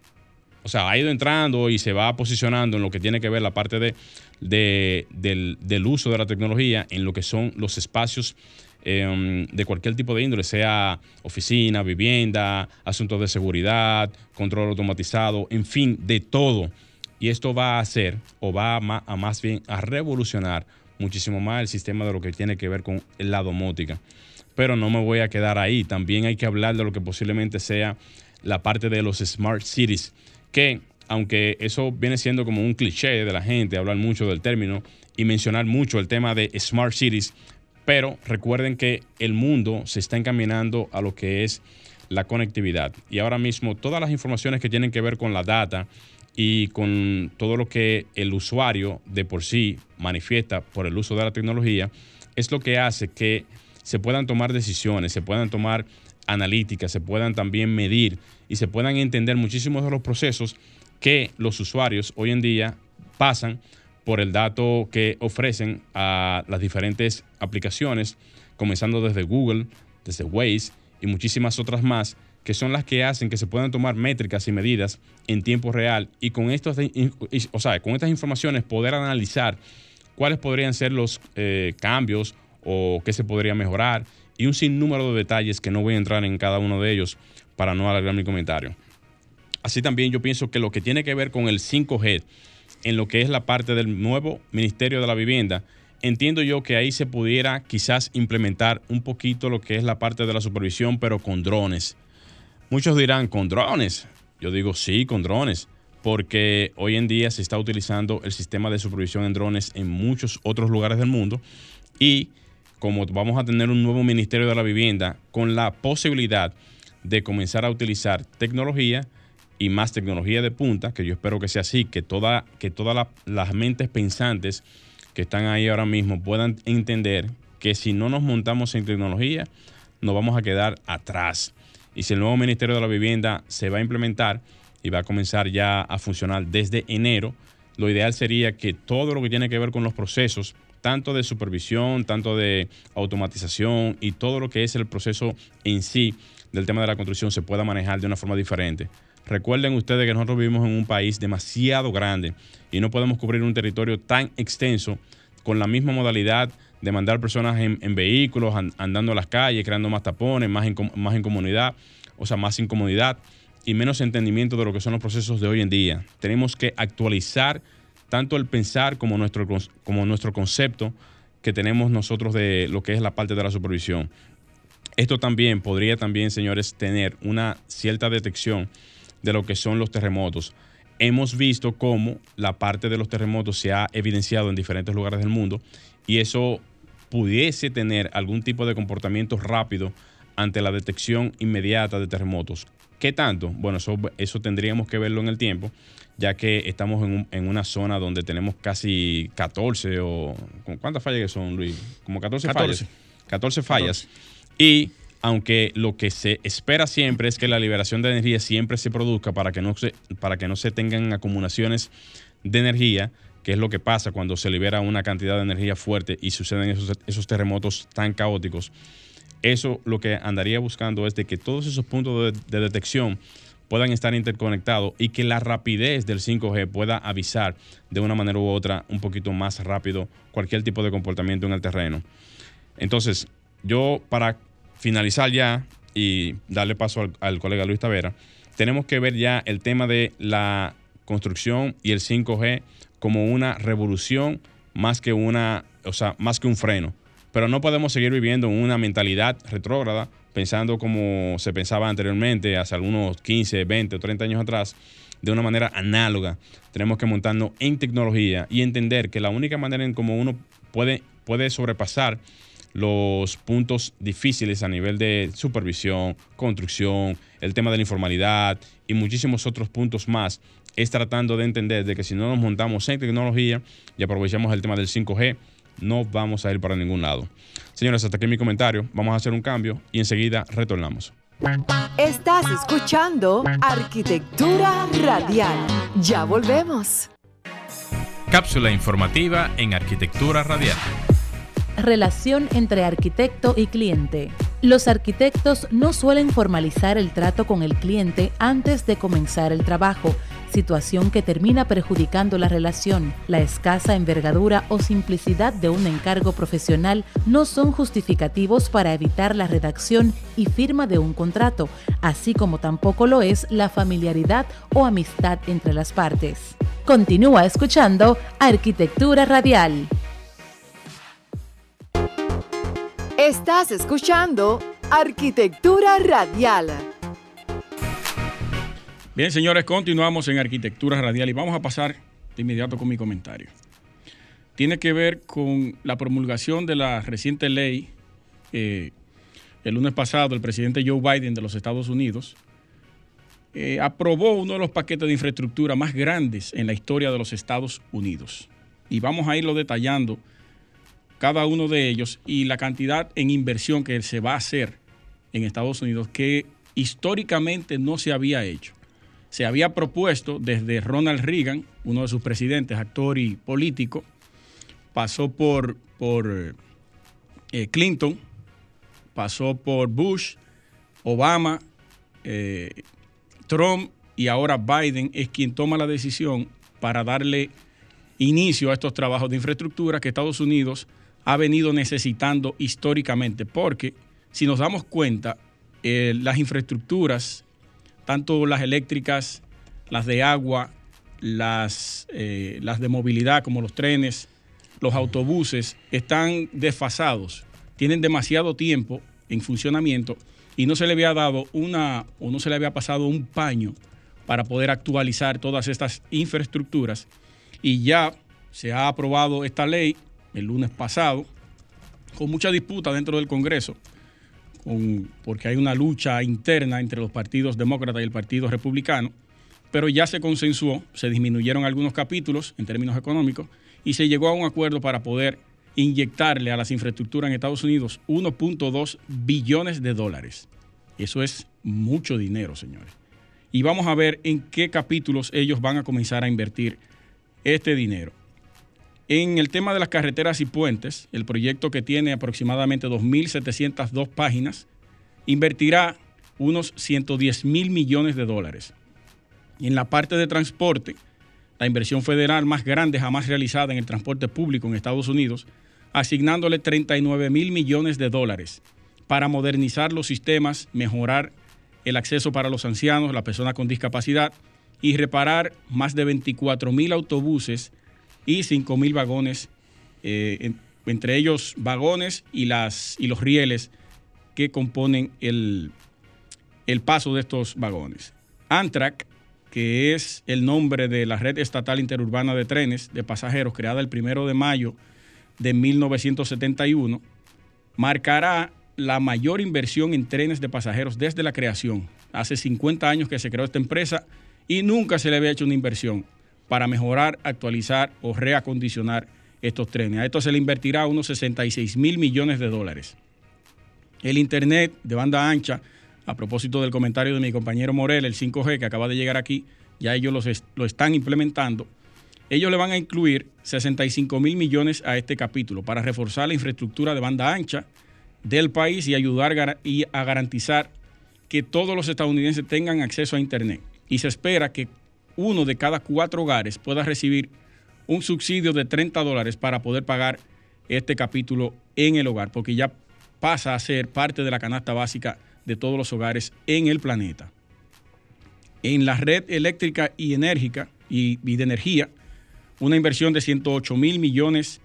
[0.64, 3.42] o sea, ha ido entrando y se va posicionando en lo que tiene que ver
[3.42, 3.94] la parte de,
[4.40, 8.34] del, uso de la tecnología en lo que son los espacios
[8.84, 15.64] em, de cualquier tipo de índole, sea oficina, vivienda, asuntos de seguridad, control automatizado, en
[15.64, 16.70] fin, de todo.
[17.18, 20.66] Y esto va a hacer, o va a, a más bien a revolucionar
[20.98, 24.00] muchísimo más el sistema de lo que tiene que ver con la domótica.
[24.54, 25.84] Pero no me voy a quedar ahí.
[25.84, 27.96] También hay que hablar de lo que posiblemente sea
[28.42, 30.12] la parte de los smart cities
[30.54, 34.82] que aunque eso viene siendo como un cliché de la gente, hablar mucho del término
[35.16, 37.34] y mencionar mucho el tema de smart cities,
[37.84, 41.62] pero recuerden que el mundo se está encaminando a lo que es
[42.08, 42.92] la conectividad.
[43.10, 45.86] Y ahora mismo todas las informaciones que tienen que ver con la data
[46.36, 51.24] y con todo lo que el usuario de por sí manifiesta por el uso de
[51.24, 51.90] la tecnología,
[52.36, 53.44] es lo que hace que
[53.82, 55.84] se puedan tomar decisiones, se puedan tomar
[56.26, 60.56] analíticas, se puedan también medir y se puedan entender muchísimos de los procesos
[61.00, 62.74] que los usuarios hoy en día
[63.18, 63.60] pasan
[64.04, 68.16] por el dato que ofrecen a las diferentes aplicaciones,
[68.56, 69.66] comenzando desde Google,
[70.04, 73.94] desde Waze y muchísimas otras más, que son las que hacen que se puedan tomar
[73.94, 76.76] métricas y medidas en tiempo real y con, estos,
[77.52, 79.56] o sea, con estas informaciones poder analizar
[80.14, 84.04] cuáles podrían ser los eh, cambios o qué se podría mejorar
[84.36, 87.16] y un sinnúmero de detalles que no voy a entrar en cada uno de ellos
[87.56, 88.76] para no alargar mi comentario.
[89.62, 92.22] Así también yo pienso que lo que tiene que ver con el 5G,
[92.84, 95.64] en lo que es la parte del nuevo Ministerio de la Vivienda,
[96.02, 100.26] entiendo yo que ahí se pudiera quizás implementar un poquito lo que es la parte
[100.26, 101.96] de la supervisión, pero con drones.
[102.70, 104.06] Muchos dirán, ¿con drones?
[104.40, 105.68] Yo digo, sí, con drones,
[106.02, 110.38] porque hoy en día se está utilizando el sistema de supervisión en drones en muchos
[110.42, 111.40] otros lugares del mundo
[111.98, 112.28] y
[112.78, 116.52] como vamos a tener un nuevo Ministerio de la Vivienda con la posibilidad
[117.02, 119.06] de comenzar a utilizar tecnología
[119.64, 123.06] y más tecnología de punta, que yo espero que sea así, que, toda, que todas
[123.24, 124.62] las mentes pensantes
[125.14, 129.44] que están ahí ahora mismo puedan entender que si no nos montamos en tecnología,
[130.02, 131.54] nos vamos a quedar atrás.
[131.94, 134.42] Y si el nuevo Ministerio de la Vivienda se va a implementar
[134.82, 137.34] y va a comenzar ya a funcionar desde enero,
[137.78, 141.22] lo ideal sería que todo lo que tiene que ver con los procesos tanto de
[141.22, 146.14] supervisión, tanto de automatización y todo lo que es el proceso en sí
[146.52, 148.90] del tema de la construcción se pueda manejar de una forma diferente.
[149.26, 152.34] Recuerden ustedes que nosotros vivimos en un país demasiado grande
[152.70, 154.98] y no podemos cubrir un territorio tan extenso
[155.42, 160.02] con la misma modalidad de mandar personas en, vehículos, andando a las calles, creando más
[160.02, 161.74] tapones, más, más incomodidad,
[162.18, 163.16] o sea, más incomodidad
[163.64, 166.04] y menos entendimiento de lo que son los procesos de hoy en día.
[166.20, 167.62] Tenemos que actualizar
[168.10, 169.46] tanto el pensar como nuestro,
[169.84, 170.92] como nuestro concepto
[171.40, 174.10] que tenemos nosotros de lo que es la parte de la supervisión.
[174.96, 178.68] Esto también podría también, señores, tener una cierta detección
[179.24, 180.54] de lo que son los terremotos.
[181.00, 185.30] Hemos visto cómo la parte de los terremotos se ha evidenciado en diferentes lugares del
[185.30, 185.60] mundo
[186.06, 186.60] y eso
[187.08, 189.92] pudiese tener algún tipo de comportamiento rápido
[190.36, 192.66] ante la detección inmediata de terremotos.
[192.98, 193.48] ¿Qué tanto?
[193.48, 195.72] Bueno, eso, eso tendríamos que verlo en el tiempo,
[196.16, 200.36] ya que estamos en, una zona donde tenemos casi 14 o...
[200.80, 201.80] ¿Cuántas fallas que son, Luis?
[202.04, 202.84] Como 14, fallas.
[203.26, 204.08] 14 fallas.
[204.58, 204.90] Y
[205.24, 209.32] aunque lo que se espera siempre es que la liberación de energía siempre se produzca
[209.32, 211.90] para que no se, para que no se tengan acumulaciones
[212.42, 213.10] de energía,
[213.42, 216.68] que es lo que pasa cuando se libera una cantidad de energía fuerte y suceden
[216.68, 218.70] esos, esos terremotos tan caóticos.
[219.40, 223.18] Eso lo que andaría buscando es de que todos esos puntos de detección
[223.68, 227.56] puedan estar interconectados y que la rapidez del 5G pueda avisar
[227.88, 231.62] de una manera u otra un poquito más rápido cualquier tipo de comportamiento en el
[231.62, 232.02] terreno.
[232.76, 233.26] Entonces,
[233.62, 234.36] yo para
[234.84, 238.12] finalizar ya y darle paso al, colega Luis Tavera,
[238.54, 240.74] tenemos que ver ya el tema de la
[241.06, 242.60] construcción y el 5G
[242.98, 244.42] como una revolución
[244.74, 246.92] más que una, o sea, más que un freno.
[247.32, 252.74] Pero no podemos seguir viviendo en una mentalidad retrógrada pensando como se pensaba anteriormente, hace
[252.74, 254.76] algunos 15, 20 o 30 años atrás,
[255.22, 256.36] de una manera análoga.
[256.72, 260.36] Tenemos que montarnos en tecnología y entender que la única manera en cómo uno
[260.72, 262.18] puede, puede sobrepasar
[262.74, 269.46] los puntos difíciles a nivel de supervisión, construcción, el tema de la informalidad y muchísimos
[269.46, 270.40] otros puntos más,
[270.76, 273.62] es tratando de entender de que si no nos montamos en tecnología
[273.96, 275.36] y aprovechamos el tema del 5G,
[275.80, 277.28] no vamos a ir para ningún lado.
[277.72, 278.86] Señores, hasta aquí mi comentario.
[278.92, 281.12] Vamos a hacer un cambio y enseguida retornamos.
[281.96, 285.66] Estás escuchando Arquitectura Radial.
[286.00, 287.10] Ya volvemos.
[288.30, 290.76] Cápsula informativa en Arquitectura Radial.
[291.76, 294.30] Relación entre arquitecto y cliente.
[294.62, 300.14] Los arquitectos no suelen formalizar el trato con el cliente antes de comenzar el trabajo
[300.54, 303.12] situación que termina perjudicando la relación.
[303.26, 309.48] La escasa envergadura o simplicidad de un encargo profesional no son justificativos para evitar la
[309.48, 311.68] redacción y firma de un contrato,
[312.00, 316.56] así como tampoco lo es la familiaridad o amistad entre las partes.
[316.84, 319.88] Continúa escuchando Arquitectura Radial.
[323.26, 324.60] Estás escuchando
[324.90, 326.66] Arquitectura Radial.
[329.14, 331.96] Bien, señores, continuamos en Arquitectura Radial y vamos a pasar
[332.36, 333.48] de inmediato con mi comentario.
[334.56, 337.88] Tiene que ver con la promulgación de la reciente ley.
[338.52, 338.90] Eh,
[339.64, 342.36] el lunes pasado, el presidente Joe Biden de los Estados Unidos
[343.54, 347.32] eh, aprobó uno de los paquetes de infraestructura más grandes en la historia de los
[347.32, 348.50] Estados Unidos.
[348.90, 350.18] Y vamos a irlo detallando
[351.18, 354.78] cada uno de ellos y la cantidad en inversión que se va a hacer
[355.32, 358.72] en Estados Unidos que históricamente no se había hecho.
[359.30, 364.04] Se había propuesto desde Ronald Reagan, uno de sus presidentes, actor y político,
[364.92, 366.54] pasó por, por
[367.52, 368.18] eh, Clinton,
[369.12, 370.36] pasó por Bush,
[371.02, 371.58] Obama,
[372.22, 372.82] eh,
[373.46, 376.48] Trump y ahora Biden es quien toma la decisión
[376.80, 377.50] para darle
[378.18, 380.86] inicio a estos trabajos de infraestructura que Estados Unidos
[381.24, 383.94] ha venido necesitando históricamente, porque
[384.32, 385.36] si nos damos cuenta,
[385.82, 387.44] eh, las infraestructuras
[388.04, 389.42] tanto las eléctricas,
[389.90, 390.70] las de agua,
[391.20, 394.28] las, eh, las de movilidad como los trenes,
[394.80, 397.44] los autobuses, están desfasados,
[397.76, 400.16] tienen demasiado tiempo en funcionamiento
[400.56, 403.74] y no se le había dado una o no se le había pasado un paño
[404.26, 407.08] para poder actualizar todas estas infraestructuras.
[407.62, 408.14] Y ya
[408.50, 409.96] se ha aprobado esta ley
[410.34, 411.24] el lunes pasado
[412.16, 413.76] con mucha disputa dentro del Congreso
[415.24, 419.12] porque hay una lucha interna entre los partidos demócratas y el partido republicano,
[419.70, 423.46] pero ya se consensuó, se disminuyeron algunos capítulos en términos económicos
[423.84, 425.38] y se llegó a un acuerdo para poder
[425.76, 430.48] inyectarle a las infraestructuras en Estados Unidos 1.2 billones de dólares.
[430.96, 432.92] Eso es mucho dinero, señores.
[433.52, 436.78] Y vamos a ver en qué capítulos ellos van a comenzar a invertir
[437.42, 438.12] este dinero.
[439.08, 444.66] En el tema de las carreteras y puentes, el proyecto que tiene aproximadamente 2.702 páginas,
[445.26, 445.96] invertirá
[446.38, 448.72] unos 110 mil millones de dólares.
[449.60, 450.96] En la parte de transporte,
[451.58, 455.46] la inversión federal más grande jamás realizada en el transporte público en Estados Unidos,
[455.92, 458.62] asignándole 39 mil millones de dólares
[459.06, 461.30] para modernizar los sistemas, mejorar
[461.84, 464.32] el acceso para los ancianos, las personas con discapacidad
[464.80, 467.70] y reparar más de 24 mil autobuses
[468.26, 469.48] y 5 mil vagones,
[470.02, 470.52] eh,
[470.86, 473.70] entre ellos vagones y, las, y los rieles
[474.34, 475.70] que componen el,
[476.66, 478.12] el paso de estos vagones.
[478.48, 479.06] Antrak,
[479.50, 483.88] que es el nombre de la red estatal interurbana de trenes de pasajeros creada el
[483.88, 484.74] primero de mayo
[485.38, 487.00] de 1971,
[487.76, 491.88] marcará la mayor inversión en trenes de pasajeros desde la creación.
[492.12, 494.06] Hace 50 años que se creó esta empresa
[494.48, 496.04] y nunca se le había hecho una inversión
[496.48, 499.06] para mejorar, actualizar o reacondicionar
[499.42, 500.00] estos trenes.
[500.00, 502.96] A esto se le invertirá unos 66 mil millones de dólares.
[504.02, 505.60] El Internet de banda ancha,
[506.06, 509.44] a propósito del comentario de mi compañero Morel, el 5G que acaba de llegar aquí,
[509.80, 511.66] ya ellos lo están implementando.
[512.30, 516.94] Ellos le van a incluir 65 mil millones a este capítulo para reforzar la infraestructura
[516.94, 517.66] de banda ancha
[518.22, 520.70] del país y ayudar y a garantizar
[521.28, 523.60] que todos los estadounidenses tengan acceso a Internet.
[523.88, 524.68] Y se espera que
[525.16, 527.28] uno de cada cuatro hogares pueda recibir
[527.86, 530.18] un subsidio de 30 dólares para poder pagar
[530.68, 532.72] este capítulo en el hogar, porque ya
[533.20, 537.30] pasa a ser parte de la canasta básica de todos los hogares en el planeta.
[538.62, 541.90] En la red eléctrica y enérgica y, de energía,
[542.60, 544.60] una inversión de 108 mil millones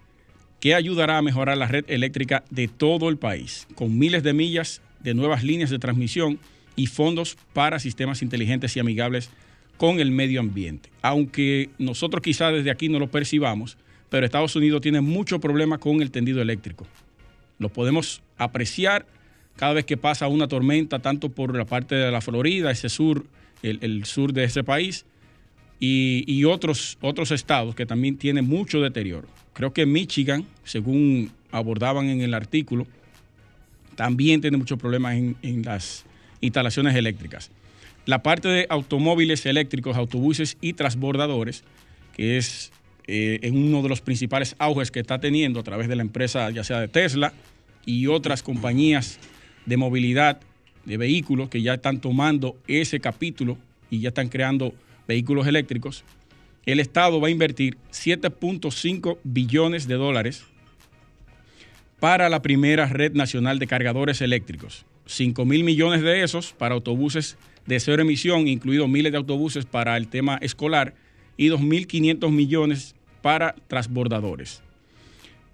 [0.59, 4.81] que ayudará a mejorar la red eléctrica de todo el país, con miles de millas
[4.99, 6.39] de nuevas líneas de transmisión
[6.75, 9.29] y fondos para sistemas inteligentes y amigables
[9.79, 10.89] con el medio ambiente.
[11.01, 13.77] Aunque nosotros quizás desde aquí no lo percibamos,
[14.09, 16.85] pero Estados Unidos tiene mucho problema con el tendido eléctrico.
[17.59, 19.05] Lo podemos apreciar
[19.55, 23.25] cada vez que pasa una tormenta, tanto por la parte de la Florida, ese sur,
[23.63, 25.05] el, sur de ese país,
[25.79, 29.29] y, otros, otros estados que también tienen mucho deterioro.
[29.53, 32.85] Creo que Michigan, según abordaban en el artículo,
[33.95, 36.05] también tiene muchos problemas en, las
[36.41, 37.49] instalaciones eléctricas.
[38.09, 41.63] La parte de automóviles eléctricos, autobuses y transbordadores,
[42.17, 42.71] que es
[43.05, 46.63] eh, uno de los principales auges que está teniendo a través de la empresa, ya
[46.63, 47.33] sea de Tesla
[47.85, 49.19] y otras compañías
[49.67, 50.39] de movilidad
[50.85, 53.59] de vehículos que ya están tomando ese capítulo
[53.91, 54.73] y ya están creando
[55.07, 56.03] vehículos eléctricos,
[56.65, 60.45] el Estado va a invertir 7.5 billones de dólares
[61.99, 64.87] para la primera red nacional de cargadores eléctricos.
[65.05, 67.37] 5 mil millones de esos para autobuses
[67.69, 70.95] de cero emisión, incluidos miles de autobuses para el tema escolar,
[71.37, 74.63] y 2.500 millones para transbordadores.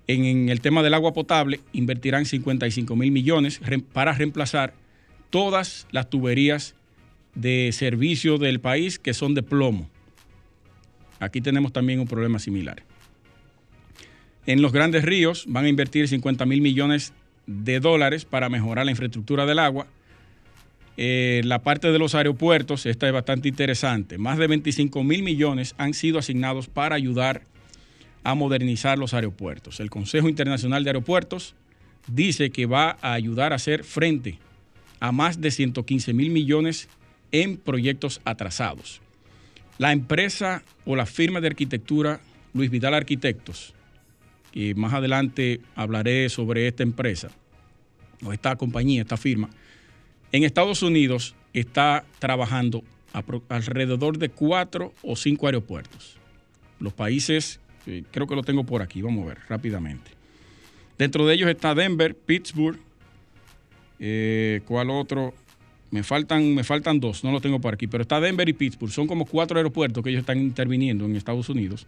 [0.07, 3.59] En, el tema del agua potable, invertirán 55 mil millones
[3.91, 4.73] para reemplazar
[5.29, 6.75] todas las tuberías
[7.33, 9.89] de servicio del país que son de plomo.
[11.19, 12.83] Aquí tenemos también un problema similar.
[14.45, 17.13] En los grandes ríos van a invertir 50 mil millones
[17.45, 19.87] de dólares para mejorar la infraestructura del agua.
[20.97, 24.17] Eh, la parte de los aeropuertos, esta es bastante interesante.
[24.17, 27.43] Más de 25 mil millones han sido asignados para ayudar
[28.23, 29.79] a modernizar los aeropuertos.
[29.79, 31.55] El Consejo Internacional de Aeropuertos
[32.07, 34.39] dice que va a ayudar a hacer frente
[34.99, 36.87] a más de 115 mil millones
[37.31, 39.01] en proyectos atrasados.
[39.77, 42.21] La empresa o la firma de arquitectura
[42.53, 43.73] Luis Vidal Arquitectos
[44.53, 47.29] y más adelante hablaré sobre esta empresa
[48.23, 49.49] o esta compañía, esta firma,
[50.35, 52.83] en Estados Unidos está trabajando
[53.47, 56.17] alrededor de cuatro o cinco aeropuertos.
[56.79, 60.11] Los países, eh, creo que lo tengo por aquí, vamos a ver rápidamente.
[60.97, 62.77] Dentro de ellos está Denver, Pittsburgh,
[63.99, 65.33] eh, ¿cuál otro?
[65.91, 68.91] Me faltan, me faltan dos, no lo tengo por aquí, pero está Denver y Pittsburgh.
[68.91, 71.87] Son como cuatro aeropuertos que ellos están interviniendo en Estados Unidos.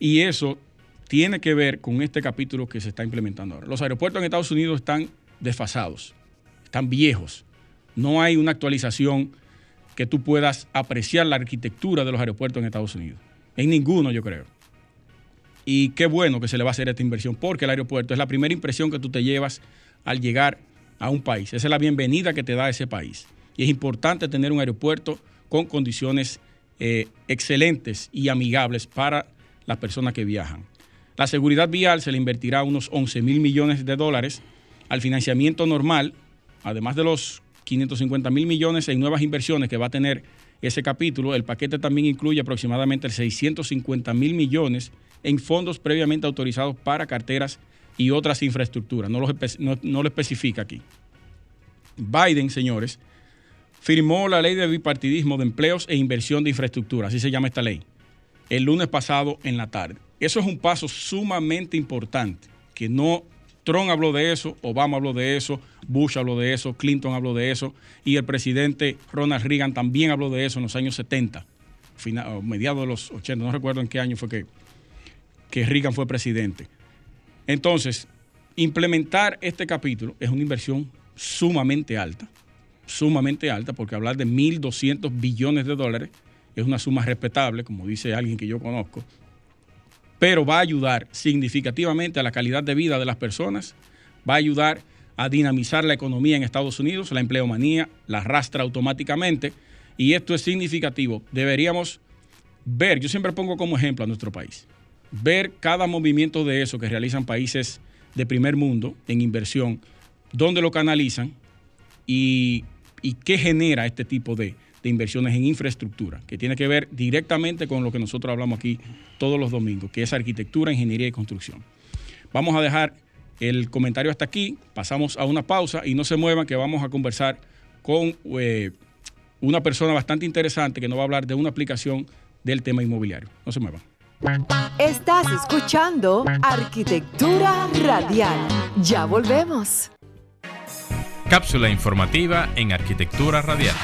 [0.00, 0.58] Y eso
[1.06, 3.68] tiene que ver con este capítulo que se está implementando ahora.
[3.68, 6.14] Los aeropuertos en Estados Unidos están desfasados,
[6.64, 7.44] están viejos.
[7.96, 9.32] No hay una actualización
[9.94, 13.18] que tú puedas apreciar la arquitectura de los aeropuertos en Estados Unidos.
[13.56, 14.44] En ninguno, yo creo.
[15.64, 18.18] Y qué bueno que se le va a hacer esta inversión, porque el aeropuerto es
[18.18, 19.60] la primera impresión que tú te llevas
[20.04, 20.58] al llegar
[20.98, 21.52] a un país.
[21.52, 23.26] Esa es la bienvenida que te da ese país.
[23.56, 26.40] Y es importante tener un aeropuerto con condiciones
[26.80, 29.26] eh, excelentes y amigables para
[29.66, 30.64] las personas que viajan.
[31.16, 34.42] La seguridad vial se le invertirá unos 11 mil millones de dólares
[34.88, 36.14] al financiamiento normal,
[36.64, 40.22] además de los 550 mil millones en nuevas inversiones que va a tener
[40.60, 41.34] ese capítulo.
[41.34, 47.58] El paquete también incluye aproximadamente 650 mil millones en fondos previamente autorizados para carteras
[47.96, 49.10] y otras infraestructuras.
[49.10, 49.26] No,
[49.82, 50.82] no lo especifica aquí.
[51.96, 52.98] Biden, señores,
[53.80, 57.62] firmó la ley de bipartidismo de empleos e inversión de infraestructura, así se llama esta
[57.62, 57.82] ley,
[58.50, 59.96] el lunes pasado en la tarde.
[60.20, 63.24] Eso es un paso sumamente importante, que no
[63.64, 67.50] Trump habló de eso, Obama habló de eso, Bush habló de eso, Clinton habló de
[67.50, 71.46] eso y el presidente Ronald Reagan también habló de eso en los años 70,
[72.42, 74.46] mediados de los 80, no recuerdo en qué año fue que,
[75.50, 76.66] que Reagan fue presidente.
[77.46, 78.08] Entonces,
[78.56, 82.28] implementar este capítulo es una inversión sumamente alta,
[82.86, 86.10] sumamente alta, porque hablar de 1.200 billones de dólares
[86.56, 89.04] es una suma respetable, como dice alguien que yo conozco,
[90.22, 93.74] pero va a ayudar significativamente a la calidad de vida de las personas,
[94.28, 94.80] va a ayudar
[95.16, 99.52] a dinamizar la economía en Estados Unidos, la empleomanía la arrastra automáticamente
[99.96, 101.24] y esto es significativo.
[101.32, 101.98] Deberíamos
[102.64, 104.68] ver, yo siempre pongo como ejemplo a nuestro país,
[105.10, 107.80] ver cada movimiento de eso que realizan países
[108.14, 109.80] de primer mundo en inversión,
[110.32, 111.32] dónde lo canalizan
[112.06, 112.62] y,
[113.02, 117.66] y qué genera este tipo de, de inversiones en infraestructura, que tiene que ver directamente
[117.68, 118.78] con lo que nosotros hablamos aquí
[119.18, 121.62] todos los domingos, que es arquitectura, ingeniería y construcción.
[122.32, 122.94] Vamos a dejar
[123.40, 126.88] el comentario hasta aquí, pasamos a una pausa y no se muevan que vamos a
[126.88, 127.38] conversar
[127.82, 128.70] con eh,
[129.40, 132.06] una persona bastante interesante que nos va a hablar de una aplicación
[132.44, 133.28] del tema inmobiliario.
[133.44, 133.82] No se muevan.
[134.78, 138.38] Estás escuchando Arquitectura Radial.
[138.80, 139.90] Ya volvemos.
[141.28, 143.74] Cápsula informativa en Arquitectura Radial.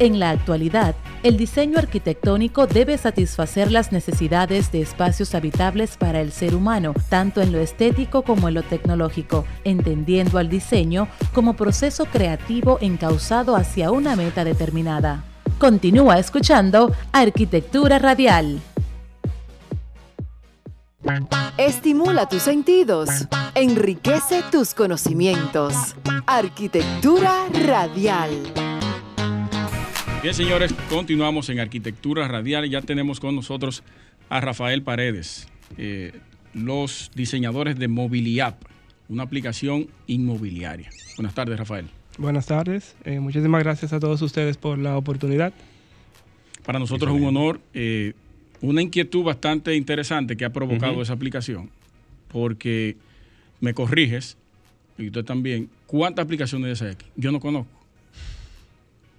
[0.00, 6.32] En la actualidad, el diseño arquitectónico debe satisfacer las necesidades de espacios habitables para el
[6.32, 12.06] ser humano, tanto en lo estético como en lo tecnológico, entendiendo al diseño como proceso
[12.06, 15.22] creativo encauzado hacia una meta determinada.
[15.58, 18.60] Continúa escuchando Arquitectura Radial.
[21.56, 23.10] Estimula tus sentidos,
[23.54, 25.94] enriquece tus conocimientos.
[26.26, 28.63] Arquitectura Radial.
[30.24, 32.70] Bien, señores, continuamos en Arquitectura Radial.
[32.70, 33.82] Ya tenemos con nosotros
[34.30, 36.12] a Rafael Paredes, eh,
[36.54, 38.54] los diseñadores de Mobiliap,
[39.10, 40.88] una aplicación inmobiliaria.
[41.18, 41.90] Buenas tardes, Rafael.
[42.16, 42.96] Buenas tardes.
[43.04, 45.52] Eh, muchísimas gracias a todos ustedes por la oportunidad.
[46.64, 48.14] Para nosotros es un honor, eh,
[48.62, 51.68] una inquietud bastante interesante que ha provocado esa aplicación,
[52.28, 52.96] porque
[53.60, 54.38] me corriges,
[54.96, 57.04] y usted también, ¿cuántas aplicaciones de SX?
[57.14, 57.83] Yo no conozco.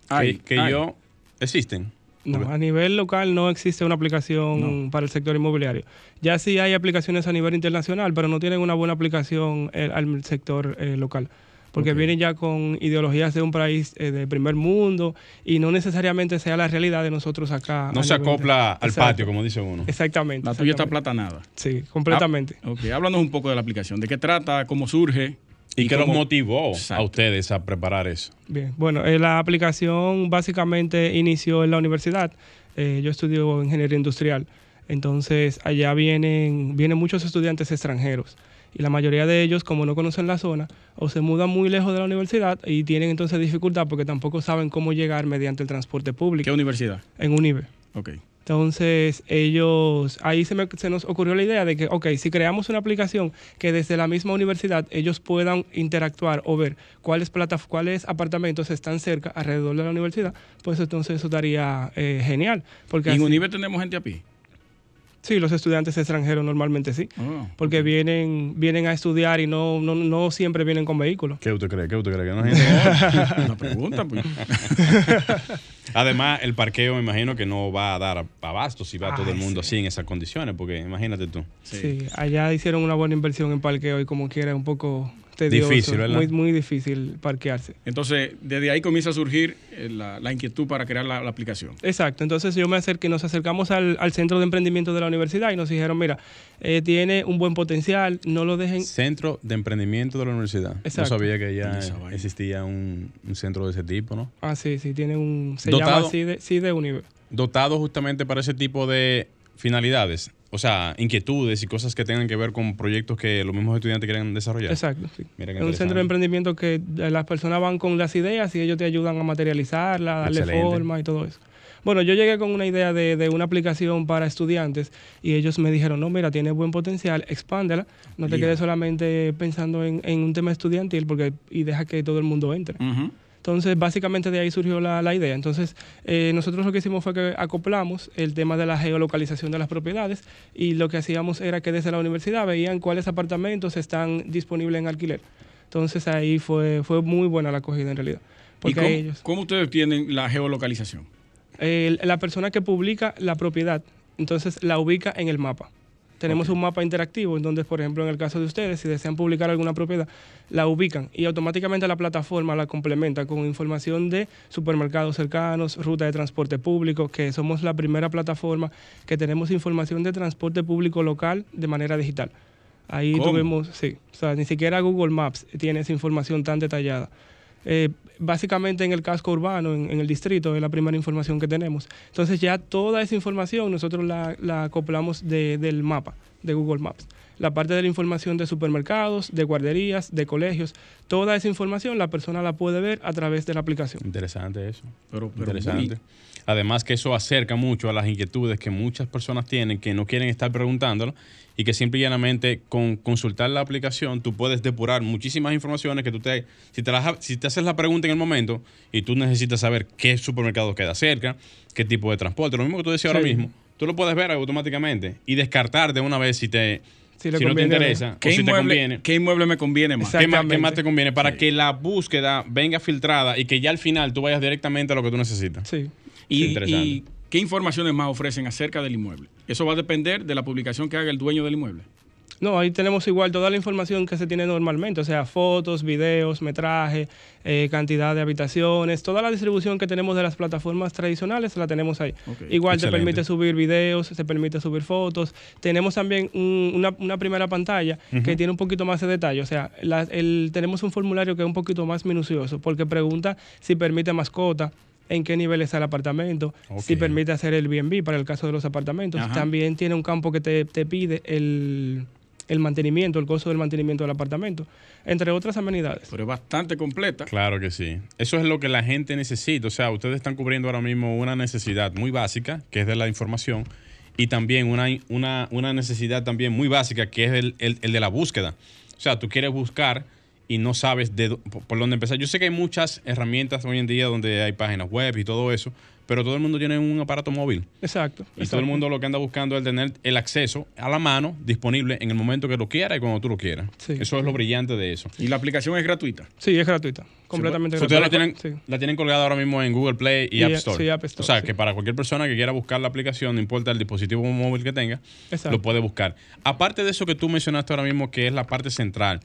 [0.09, 0.95] Que, que yo
[1.39, 1.91] existen.
[2.25, 5.83] No, a nivel local no existe una aplicación para el sector inmobiliario.
[6.21, 10.23] Ya sí hay aplicaciones a nivel internacional, pero no tienen una buena aplicación eh, al
[10.23, 11.29] sector eh, local.
[11.71, 15.13] Porque vienen ya con ideologías de un país eh, de primer mundo
[15.43, 17.91] y no necesariamente sea la realidad de nosotros acá.
[17.93, 19.83] No se acopla al patio, como dice uno.
[19.85, 20.47] Exactamente.
[20.47, 21.41] La tuya está platanada.
[21.55, 22.55] Sí, completamente.
[22.63, 23.99] Ah, ok, háblanos un poco de la aplicación.
[23.99, 24.65] ¿De qué trata?
[24.65, 25.35] ¿Cómo surge?
[25.75, 28.31] ¿Y, qué los motivó a ustedes a preparar eso?
[28.47, 32.31] Bien, bueno, eh, la aplicación básicamente inició en la universidad.
[32.77, 34.47] Eh, yo estudio ingeniería industrial.
[34.87, 38.37] Entonces, allá vienen, vienen muchos estudiantes extranjeros
[38.77, 41.93] y la mayoría de ellos, como no conocen la zona, o se mudan muy lejos
[41.93, 46.11] de la universidad y tienen entonces dificultad porque tampoco saben cómo llegar mediante el transporte
[46.11, 46.45] público.
[46.45, 47.01] ¿Qué universidad?
[47.17, 47.63] En UNIBE.
[47.93, 48.09] Ok.
[48.45, 50.55] Entonces, ellos, ahí se,
[50.91, 54.33] nos ocurrió la idea de que, ok, si creamos una aplicación que desde la misma
[54.33, 57.31] universidad ellos puedan interactuar o ver cuáles,
[57.67, 62.63] cuáles apartamentos están cerca, alrededor de la universidad, pues entonces eso estaría eh, genial.
[62.87, 64.21] Porque en tenemos gente a pie?
[65.25, 69.95] Sí, los estudiantes extranjeros normalmente sí, ah, porque vienen vienen a estudiar y no, no,
[69.95, 71.39] no, siempre vienen con vehículos.
[71.39, 71.87] ¿Qué usted cree?
[71.87, 72.25] ¿Qué usted cree?
[72.25, 72.43] ¿Que no
[73.45, 74.23] Una pregunta, pues.
[75.95, 79.37] Además, el parqueo me imagino que no va a dar abasto si va todo el
[79.37, 81.43] mundo así en esas condiciones, porque imagínate tú.
[81.63, 82.05] Sí.
[82.13, 86.15] allá hicieron una buena inversión en parqueo y como quiera un poco difícil, ¿verdad?
[86.15, 87.75] Muy, muy difícil parquearse.
[87.85, 91.71] Entonces, desde ahí comienza a surgir eh, la, inquietud para crear la, aplicación.
[91.81, 92.23] Exacto.
[92.23, 95.69] Entonces, yo me acerqué, nos acercamos al, centro de emprendimiento de la universidad y nos
[95.69, 96.17] dijeron, mira,
[96.61, 98.83] eh, tiene un buen potencial, no lo dejen.
[98.83, 100.77] Centro de emprendimiento de la universidad.
[100.83, 101.13] Exacto.
[101.13, 101.79] No sabía que ya
[102.11, 104.31] existía un, centro de ese tipo, ¿no?
[104.41, 105.55] Ah, sí, sí, tiene un.
[105.59, 110.95] Se llama así de, sí de Dotado justamente para ese tipo de finalidades o sea,
[110.97, 114.71] inquietudes y cosas que tengan que ver con proyectos que los mismos estudiantes quieren desarrollar.
[114.71, 115.25] Exacto, sí.
[115.37, 118.85] es un centro de emprendimiento que las personas van con las ideas y ellos te
[118.85, 121.39] ayudan a materializarla, darle forma y todo eso.
[121.83, 124.91] Bueno, yo llegué con una idea de, una aplicación para estudiantes
[125.21, 127.85] y ellos me dijeron, no, mira, tiene buen potencial, expándela,
[128.17, 132.23] no te quedes solamente pensando en, un tema estudiantil porque, y deja que todo el
[132.23, 132.77] mundo entre.
[133.45, 135.35] Entonces, básicamente de ahí surgió la, idea.
[135.35, 139.59] Entonces, eh, nosotros lo que hicimos fue que acoplamos el tema de la geolocalización de
[139.59, 140.23] las propiedades
[140.55, 144.87] y lo que hacíamos era que desde la universidad veían cuáles apartamentos están disponibles en
[144.87, 145.21] alquiler.
[145.65, 148.19] Entonces, ahí fue, fue muy buena la acogida en realidad.
[148.59, 151.05] Porque cómo, ellos, cómo ustedes tienen la geolocalización?
[151.59, 153.83] la persona que publica la propiedad,
[154.17, 155.69] entonces la ubica en el mapa.
[156.17, 159.15] Tenemos un mapa interactivo en donde, por ejemplo, en el caso de ustedes, si desean
[159.15, 160.07] publicar alguna propiedad,
[160.49, 166.11] la ubican y automáticamente la plataforma la complementa con información de supermercados cercanos, ruta de
[166.11, 168.71] transporte público, que somos la primera plataforma
[169.05, 172.31] que tenemos información de transporte público local de manera digital.
[172.87, 177.09] Ahí tuvimos, sí, o sea, ni siquiera Google Maps tiene esa información tan detallada.
[177.65, 181.87] Eh, básicamente en el casco urbano, en, el distrito, es la primera información que tenemos.
[182.07, 187.07] Entonces ya toda esa información nosotros la, acoplamos del mapa, de Google Maps.
[187.37, 190.73] La parte de la información de supermercados, de guarderías, de colegios,
[191.09, 194.01] toda esa información la persona la puede ver a través de la aplicación.
[194.05, 194.83] Interesante eso.
[195.11, 195.97] Pero, Interesante.
[196.45, 200.29] Además que eso acerca mucho a las inquietudes que muchas personas tienen que no quieren
[200.29, 201.15] estar preguntándolo
[201.57, 206.11] y que simple y llanamente con consultar la aplicación tú puedes depurar muchísimas informaciones que
[206.11, 209.61] tú te, si te, si te haces la pregunta en el momento y tú necesitas
[209.61, 211.35] saber qué supermercado queda cerca,
[211.73, 214.31] qué tipo de transporte, lo mismo que tú decías ahora mismo, tú lo puedes ver
[214.31, 216.81] automáticamente y descartar de una vez si te...
[217.17, 220.11] Si, no te interesa, ¿Qué, inmueble, te conviene, ¿Qué inmueble me conviene más?
[220.11, 221.13] ¿Qué, más te conviene?
[221.13, 224.97] Para que la búsqueda venga filtrada y que ya al final tú vayas directamente a
[224.97, 225.67] lo que tú necesitas.
[225.67, 225.89] Sí.
[226.29, 229.29] Y, qué informaciones más ofrecen acerca del inmueble?
[229.47, 231.83] Eso va a depender de la publicación que haga el dueño del inmueble.
[232.41, 236.41] No, ahí tenemos igual toda la información que se tiene normalmente, o sea, fotos, videos,
[236.41, 237.07] metraje,
[237.45, 242.01] eh, cantidad de habitaciones, toda la distribución que tenemos de las plataformas tradicionales la tenemos
[242.01, 242.13] ahí.
[242.49, 245.33] igual te permite subir videos, se permite subir fotos.
[245.61, 249.71] Tenemos también una, primera pantalla que tiene un poquito más de detalle, o sea,
[250.51, 254.73] tenemos un formulario que es un poquito más minucioso porque pregunta si permite mascota,
[255.09, 258.53] en qué nivel está el apartamento, si permite hacer el BNB para el caso de
[258.53, 259.21] los apartamentos.
[259.21, 259.33] Ajá.
[259.33, 262.05] También tiene un campo que te, te pide el,
[262.47, 264.65] el mantenimiento, el costo del mantenimiento del apartamento,
[265.05, 266.07] entre otras amenidades.
[266.09, 267.25] Pero es bastante completa.
[267.25, 267.99] Claro que sí.
[268.17, 269.67] Eso es lo que la gente necesita.
[269.67, 273.07] O sea, ustedes están cubriendo ahora mismo una necesidad muy básica, que es de la
[273.07, 273.63] información,
[274.17, 277.99] y también una, una, una necesidad también muy básica, que es el, el- el de
[277.99, 278.55] la búsqueda.
[278.97, 280.05] O sea, tú quieres buscar
[280.47, 281.37] y no sabes de,
[281.67, 282.17] por, dónde empezar.
[282.17, 285.51] Yo sé que hay muchas herramientas hoy en día donde hay páginas web y todo
[285.51, 285.71] eso,
[286.05, 287.65] pero todo el mundo tiene un aparato móvil.
[287.81, 288.25] Exacto.
[288.37, 291.35] Y todo el mundo lo que anda buscando es tener el acceso a la mano,
[291.43, 293.69] disponible en el momento que lo quiera y cuando tú lo quieras.
[293.79, 293.93] Sí.
[293.99, 295.09] Eso es lo brillante de eso.
[295.17, 296.27] Y la aplicación es gratuita.
[296.37, 298.39] Sí, es gratuita, completamente Ustedes la gratuita.
[298.39, 298.63] tienen, Sí.
[298.67, 300.77] la tienen colgada ahora mismo en Google Play y, Y, App Store.
[300.77, 301.47] sí, App Store, O sea, sí.
[301.47, 304.73] que para cualquier persona que quiera buscar la aplicación, no importa el dispositivo móvil que
[304.73, 304.99] tenga,
[305.31, 305.49] Exacto.
[305.57, 306.15] lo puede buscar.
[306.43, 309.21] Aparte de eso que tú mencionaste ahora mismo, que es la parte central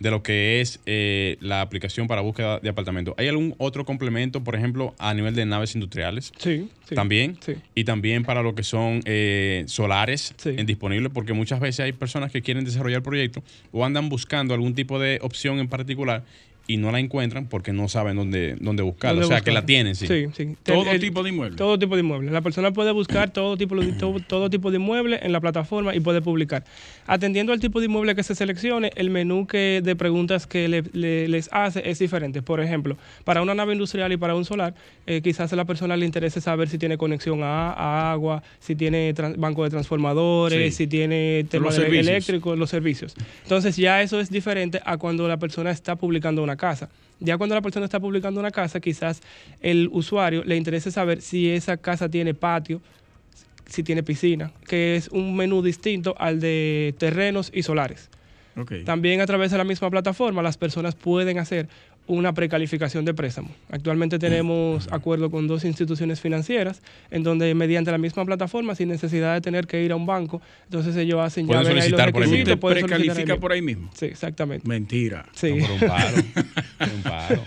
[0.00, 4.42] de lo que es eh, la aplicación para búsqueda de apartamentos, ¿hay algún otro complemento,
[4.42, 6.32] por ejemplo, a nivel de naves industriales?
[6.38, 6.94] Sí, sí.
[6.94, 7.36] También.
[7.40, 7.52] Sí.
[7.74, 10.54] Y también para lo que son eh, solares Sí.
[10.56, 14.74] en disponibles, porque muchas veces hay personas que quieren desarrollar proyectos o andan buscando algún
[14.74, 16.24] tipo de opción en particular
[16.72, 19.20] y no la encuentran porque no saben dónde, dónde buscarla.
[19.20, 20.06] ¿Dónde o sea, que la tienen, sí.
[20.06, 20.56] Sí, sí.
[20.62, 21.56] Todo El- tipo de inmuebles.
[21.56, 22.32] Todo tipo de inmuebles.
[22.32, 25.94] La persona puede buscar todo tipo, de- todo, todo tipo de inmueble en la plataforma
[25.94, 26.64] y puede publicar.
[27.06, 30.84] Atendiendo al tipo de inmueble que se seleccione, el menú que, de preguntas que le-
[30.92, 32.42] le- les hace es diferente.
[32.42, 34.74] Por ejemplo, para una nave industrial y para un solar,
[35.06, 38.76] eh, quizás a la persona le interese saber si tiene conexión a, a agua, si
[38.76, 40.84] tiene banco de transformadores, Sí.
[40.84, 42.06] si tiene tema Los de servicios.
[42.08, 43.14] eléctrico, los servicios.
[43.42, 46.88] Entonces ya eso es diferente a cuando la persona está publicando una casa.
[47.18, 49.20] Ya cuando la persona está publicando una casa, quizás
[49.60, 52.80] el usuario le interese saber si esa casa tiene patio,
[53.66, 58.10] si tiene piscina, que es un menú distinto al de terrenos y solares.
[58.84, 61.68] También a través de la misma plataforma las personas pueden hacer
[62.06, 63.50] una precalificación de préstamo.
[63.70, 69.34] Actualmente tenemos acuerdo con dos instituciones financieras en donde mediante la misma plataforma sin necesidad
[69.34, 72.12] de tener que ir a un banco, entonces ellos hacen Pueden ven ahí los solicitar
[72.12, 73.90] por ahí requisitos, precalifica por ahí mismo.
[73.94, 74.66] Sí, exactamente.
[74.66, 75.26] Mentira.
[75.34, 75.54] Sí.
[75.54, 76.16] No, por un paro.
[76.78, 77.44] por un paro.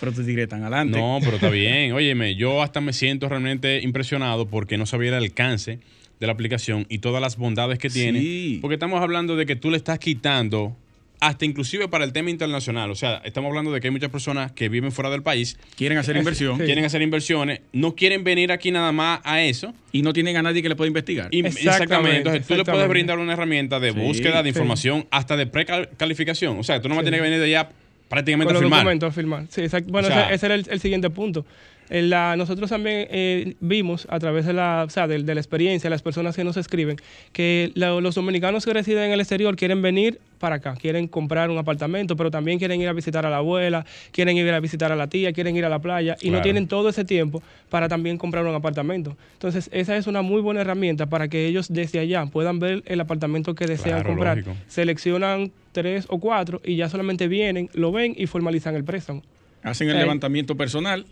[0.00, 0.98] Pero te diré tan adelante.
[0.98, 1.92] No, pero está bien.
[1.92, 5.78] Óyeme, yo hasta me siento realmente impresionado porque no sabía el alcance
[6.18, 8.20] de la aplicación y todas las bondades que tiene.
[8.20, 8.58] Sí.
[8.60, 10.76] Porque estamos hablando de que tú le estás quitando
[11.22, 12.90] hasta inclusive para el tema internacional.
[12.90, 15.96] O sea, estamos hablando de que hay muchas personas que viven fuera del país, Quieren
[15.98, 19.72] hacer inversión quieren hacer inversiones, no quieren venir aquí nada más a eso.
[19.92, 21.28] y no tienen a nadie que le pueda investigar.
[21.30, 22.16] Y- Exactamente, exactamente.
[22.18, 22.88] Entonces tú le puedes exactamente.
[22.88, 24.58] brindar una herramienta de Sí, búsqueda, de sí.
[24.58, 26.58] información, hasta de precalificación.
[26.58, 27.06] O sea, tú no vas a Sí.
[27.06, 27.68] tener que venir de allá
[28.08, 28.80] prácticamente Con a los firmar.
[28.80, 29.46] documentos a firmar.
[29.48, 29.92] Sí, exacto.
[29.92, 31.46] Bueno, O sea- ese, ese era el, el siguiente punto.
[31.92, 35.40] En la- nosotros también eh, vimos a través de la, o sea, de, de la
[35.42, 36.96] experiencia, las personas que nos escriben,
[37.34, 41.50] que la- los dominicanos que residen en el exterior quieren venir para acá, quieren comprar
[41.50, 44.90] un apartamento, pero también quieren ir a visitar a la abuela, quieren ir a visitar
[44.90, 47.90] a la tía, quieren ir a la playa y no tienen todo ese tiempo para
[47.90, 49.14] también comprar un apartamento.
[49.34, 53.00] Entonces, esa es una muy buena herramienta para que ellos desde allá puedan ver el
[53.02, 54.38] apartamento que desean Claro, comprar.
[54.38, 54.56] lógico.
[54.66, 59.22] Seleccionan tres o cuatro y ya solamente vienen, lo ven y formalizan el préstamo.
[59.62, 61.04] Hacen el Eh, levantamiento personal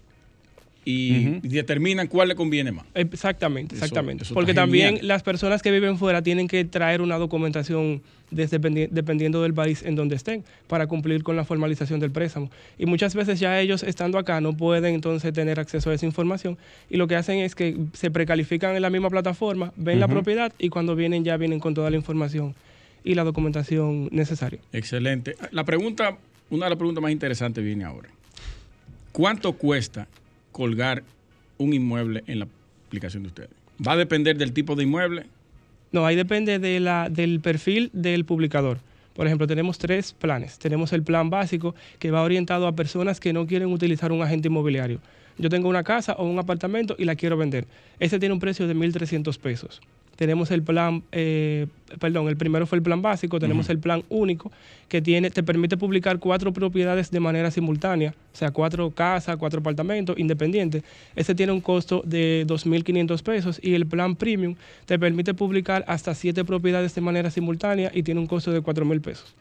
[0.85, 2.87] y determinan cuál le conviene más.
[2.95, 4.25] Exactamente, exactamente.
[4.25, 5.09] eso Porque también genial.
[5.09, 9.95] las personas que viven fuera tienen que traer una documentación desde, dependiendo del país en
[9.95, 12.51] donde estén para cumplir con la formalización del préstamo.
[12.79, 16.57] Y muchas veces ya ellos estando acá no pueden entonces tener acceso a esa información
[16.89, 20.53] y lo que hacen es que se precalifican en la misma plataforma, ven la propiedad
[20.59, 22.55] y cuando vienen ya vienen con toda la información
[23.05, 24.61] y la documentación necesaria.
[24.73, 25.35] Excelente.
[25.51, 26.17] La pregunta,
[26.51, 28.09] una de las preguntas más interesantes viene ahora.
[29.13, 30.07] ¿Cuánto cuesta
[30.61, 31.03] colgar
[31.57, 32.47] un inmueble en la
[32.87, 33.49] aplicación de ustedes?
[33.87, 35.25] ¿Va a depender del tipo de inmueble?
[35.91, 38.77] No, ahí depende de la, del perfil del publicador.
[39.15, 40.59] Por ejemplo, tenemos tres planes.
[40.59, 44.49] Tenemos el plan básico que va orientado a personas que no quieren utilizar un agente
[44.49, 45.01] inmobiliario.
[45.39, 47.67] Yo tengo una casa o un apartamento y la quiero vender.
[47.99, 49.81] Ese tiene un precio de 1.300 pesos.
[50.21, 51.67] Tenemos el plan, eh,
[51.99, 54.53] perdón, el primero fue el plan básico, tenemos el plan único
[54.87, 59.61] que tiene, te permite publicar cuatro propiedades de manera simultánea, o sea, cuatro casas, cuatro
[59.61, 60.83] apartamentos independientes.
[61.17, 66.15] Ese tiene un costo de 2.500 pesos y el plan premium te permite publicar hasta
[66.15, 69.35] siete propiedades de manera simultánea y tiene un costo de 4.000 pesos.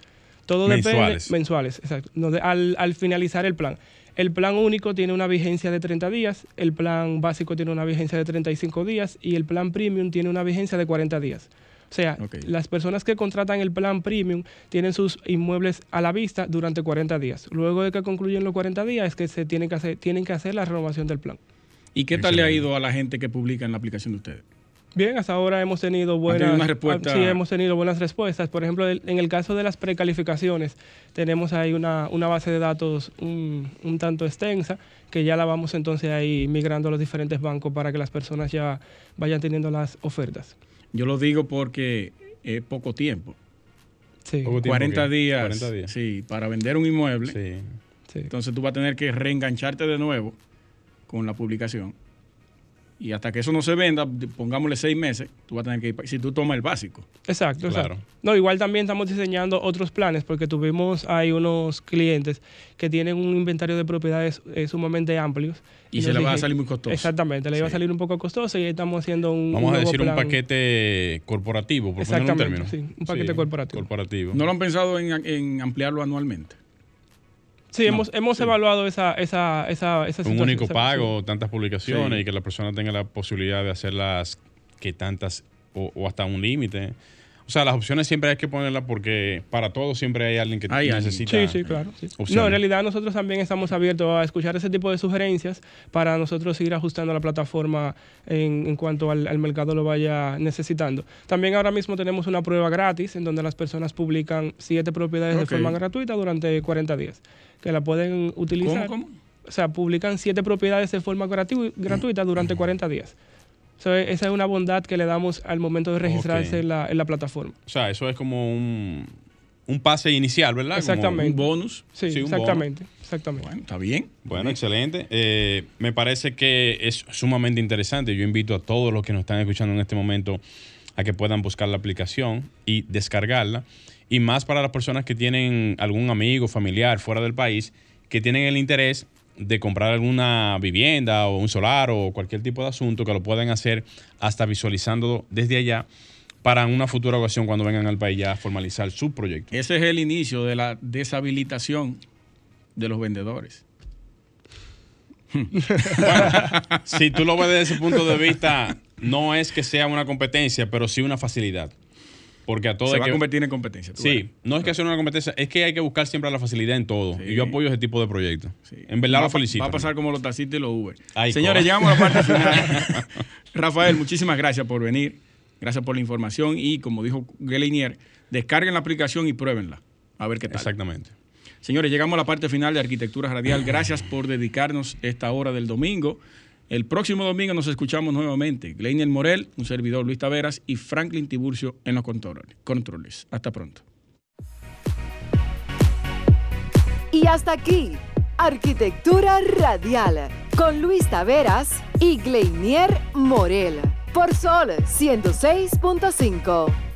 [0.45, 1.25] Todo Mensuales.
[1.25, 2.09] depende mensuales, exacto.
[2.41, 3.77] Al, al finalizar el plan.
[4.19, 8.17] El plan único tiene una vigencia de 30 días, el plan básico tiene una vigencia
[8.17, 11.47] de 35 días y el plan premium tiene una vigencia de 40 días.
[11.89, 16.47] O sea, las personas que contratan el plan premium tienen sus inmuebles a la vista
[16.47, 17.47] durante 40 días.
[17.51, 20.33] Luego de que concluyen los 40 días es que se tienen que hacer, tienen que
[20.33, 21.39] hacer la renovación del plan.
[21.93, 24.17] ¿Y qué tal le ha ido a la gente que publica en la aplicación de
[24.17, 24.43] ustedes?
[24.95, 28.49] Bien, hasta ahora hemos tenido buenas, tenido una respuesta- sí, hemos tenido buenas respuestas.
[28.49, 30.75] Por ejemplo, en el caso de las precalificaciones,
[31.13, 34.79] tenemos ahí una, una base de datos un, un tanto extensa
[35.11, 38.51] que ya la vamos entonces ahí migrando a los diferentes bancos para que las personas
[38.51, 38.79] ya
[39.17, 40.55] vayan teniendo las ofertas.
[40.91, 42.11] Yo lo digo porque
[42.43, 43.35] es poco tiempo.
[44.23, 45.91] Sí, Poco tiempo 40 que- días, 40 días.
[45.91, 47.31] Sí, para vender un inmueble.
[47.31, 47.61] Sí.
[48.11, 48.19] sí.
[48.19, 50.33] Entonces tú vas a tener que reengancharte de nuevo
[51.07, 51.93] con la publicación.
[53.01, 55.87] Y hasta que eso no se venda, pongámosle seis meses, tú vas a tener que
[55.87, 57.01] ir, si tú tomas el básico.
[57.27, 57.93] Exacto, Claro.
[57.95, 58.13] exacto.
[58.21, 62.41] No, igual también estamos diseñando otros planes porque tuvimos ahí unos clientes
[62.75, 65.63] que tienen un inventario de propiedades eh, sumamente amplios.
[65.91, 66.93] Y se le va a salir muy costoso.
[66.93, 67.73] Exactamente, le iba a Sí.
[67.73, 71.21] salir un poco costoso y ahí estamos haciendo un Vamos a nuevo decir un paquete
[71.25, 72.89] corporativo, por poner un Exactamente, término.
[72.89, 73.79] sí, un paquete corporativo.
[73.79, 74.33] Corporativo.
[74.35, 76.57] ¿No lo han pensado en, en ampliarlo anualmente?
[77.71, 78.43] Sí, No, hemos, hemos sí.
[78.43, 82.21] evaluado esa, esa, esa, esa un situación, único esa- pago, tantas publicaciones Sí.
[82.21, 84.39] y que la persona tenga la posibilidad de hacerlas
[84.79, 85.43] que tantas
[85.75, 86.93] o, o hasta un límite.
[87.49, 90.67] O sea, las opciones siempre hay que ponerlas porque para todo siempre hay alguien que
[90.69, 90.97] Hay alguien.
[90.97, 91.31] necesita.
[91.31, 91.91] Sí, sí, claro.
[91.99, 92.05] sí.
[92.05, 92.35] opciones.
[92.35, 96.61] No, en realidad nosotros también estamos abiertos a escuchar ese tipo de sugerencias para nosotros
[96.61, 97.95] ir ajustando la plataforma
[98.27, 101.05] en, en cuanto al, al mercado lo vaya necesitando.
[101.25, 105.47] También ahora mismo tenemos una prueba gratis en donde las personas publican siete propiedades de
[105.47, 107.19] forma gratuita durante 40 días,
[107.61, 108.85] que la pueden utilizar.
[108.85, 109.17] ¿Cómo, cómo?
[109.47, 113.15] O sea, publican siete propiedades de forma gratu- gratuita durante 40 días.
[113.79, 116.97] So, esa es una bondad que le damos al momento de registrarse en, la, en
[116.97, 117.53] la plataforma.
[117.65, 119.07] O sea, eso es como un,
[119.67, 120.71] un pase inicial, ¿verdad?
[120.71, 121.31] Como- Exactamente.
[121.31, 121.85] Un bonus.
[121.93, 122.37] Sí, Sí, un bono.
[122.43, 122.83] exactamente.
[123.01, 123.47] exactamente.
[123.47, 124.07] Bueno, está bien.
[124.25, 125.07] Bueno, excelente.
[125.09, 128.15] Eh, me parece que es sumamente interesante.
[128.15, 130.41] Yo invito a todos los que nos están escuchando en este momento
[130.97, 133.63] a que puedan buscar la aplicación y descargarla.
[134.09, 137.71] Y más para las personas que tienen algún amigo, familiar fuera del país,
[138.09, 139.05] que tienen el interés
[139.39, 143.49] de comprar alguna vivienda o un solar o cualquier tipo de asunto, que lo puedan
[143.49, 143.85] hacer
[144.19, 145.87] hasta visualizándolo desde allá
[146.41, 149.55] para una futura ocasión cuando vengan al país ya a formalizar su proyecto.
[149.55, 151.97] Ese es el inicio de la deshabilitación
[152.75, 153.65] de los vendedores.
[156.83, 160.69] si tú lo ves desde ese punto de vista, no es que sea una competencia,
[160.69, 161.71] pero sí una facilidad.
[162.49, 163.93] Porque a todo Se va que- a convertir en competencia.
[163.93, 164.31] tú Sí, verás.
[164.43, 166.87] no es que sea una competencia, es que hay que buscar siempre la facilidad en
[166.87, 167.15] todo.
[167.17, 167.25] Sí.
[167.27, 168.51] Y yo apoyo ese tipo de proyectos.
[168.63, 168.75] Sí.
[168.87, 169.63] En verdad va, lo felicito.
[169.63, 170.95] Va a pasar como los taxistas y los Uber.
[171.13, 173.05] Ay, Señores, llegamos a la parte final.
[173.53, 175.17] Rafael, muchísimas gracias por venir.
[175.61, 176.55] Gracias por la información.
[176.57, 177.99] Y como dijo Gelinier,
[178.31, 179.81] descarguen la aplicación y pruébenla.
[180.17, 180.57] A ver qué tal.
[180.57, 181.11] Exactamente.
[181.61, 183.63] Señores, llegamos a la parte final de Arquitectura Radial.
[183.63, 186.19] Gracias por dedicarnos esta hora del domingo.
[186.69, 188.73] El próximo domingo nos escuchamos nuevamente.
[188.73, 193.27] Gleinier Morel, un servidor Luis Taveras y Franklin Tiburcio en los controles.
[193.31, 193.81] Hasta pronto.
[197.11, 197.93] Y hasta aquí,
[198.37, 203.79] Arquitectura Radial, con Luis Taveras y Gleinier Morel,
[204.13, 206.88] por Sol 106.5.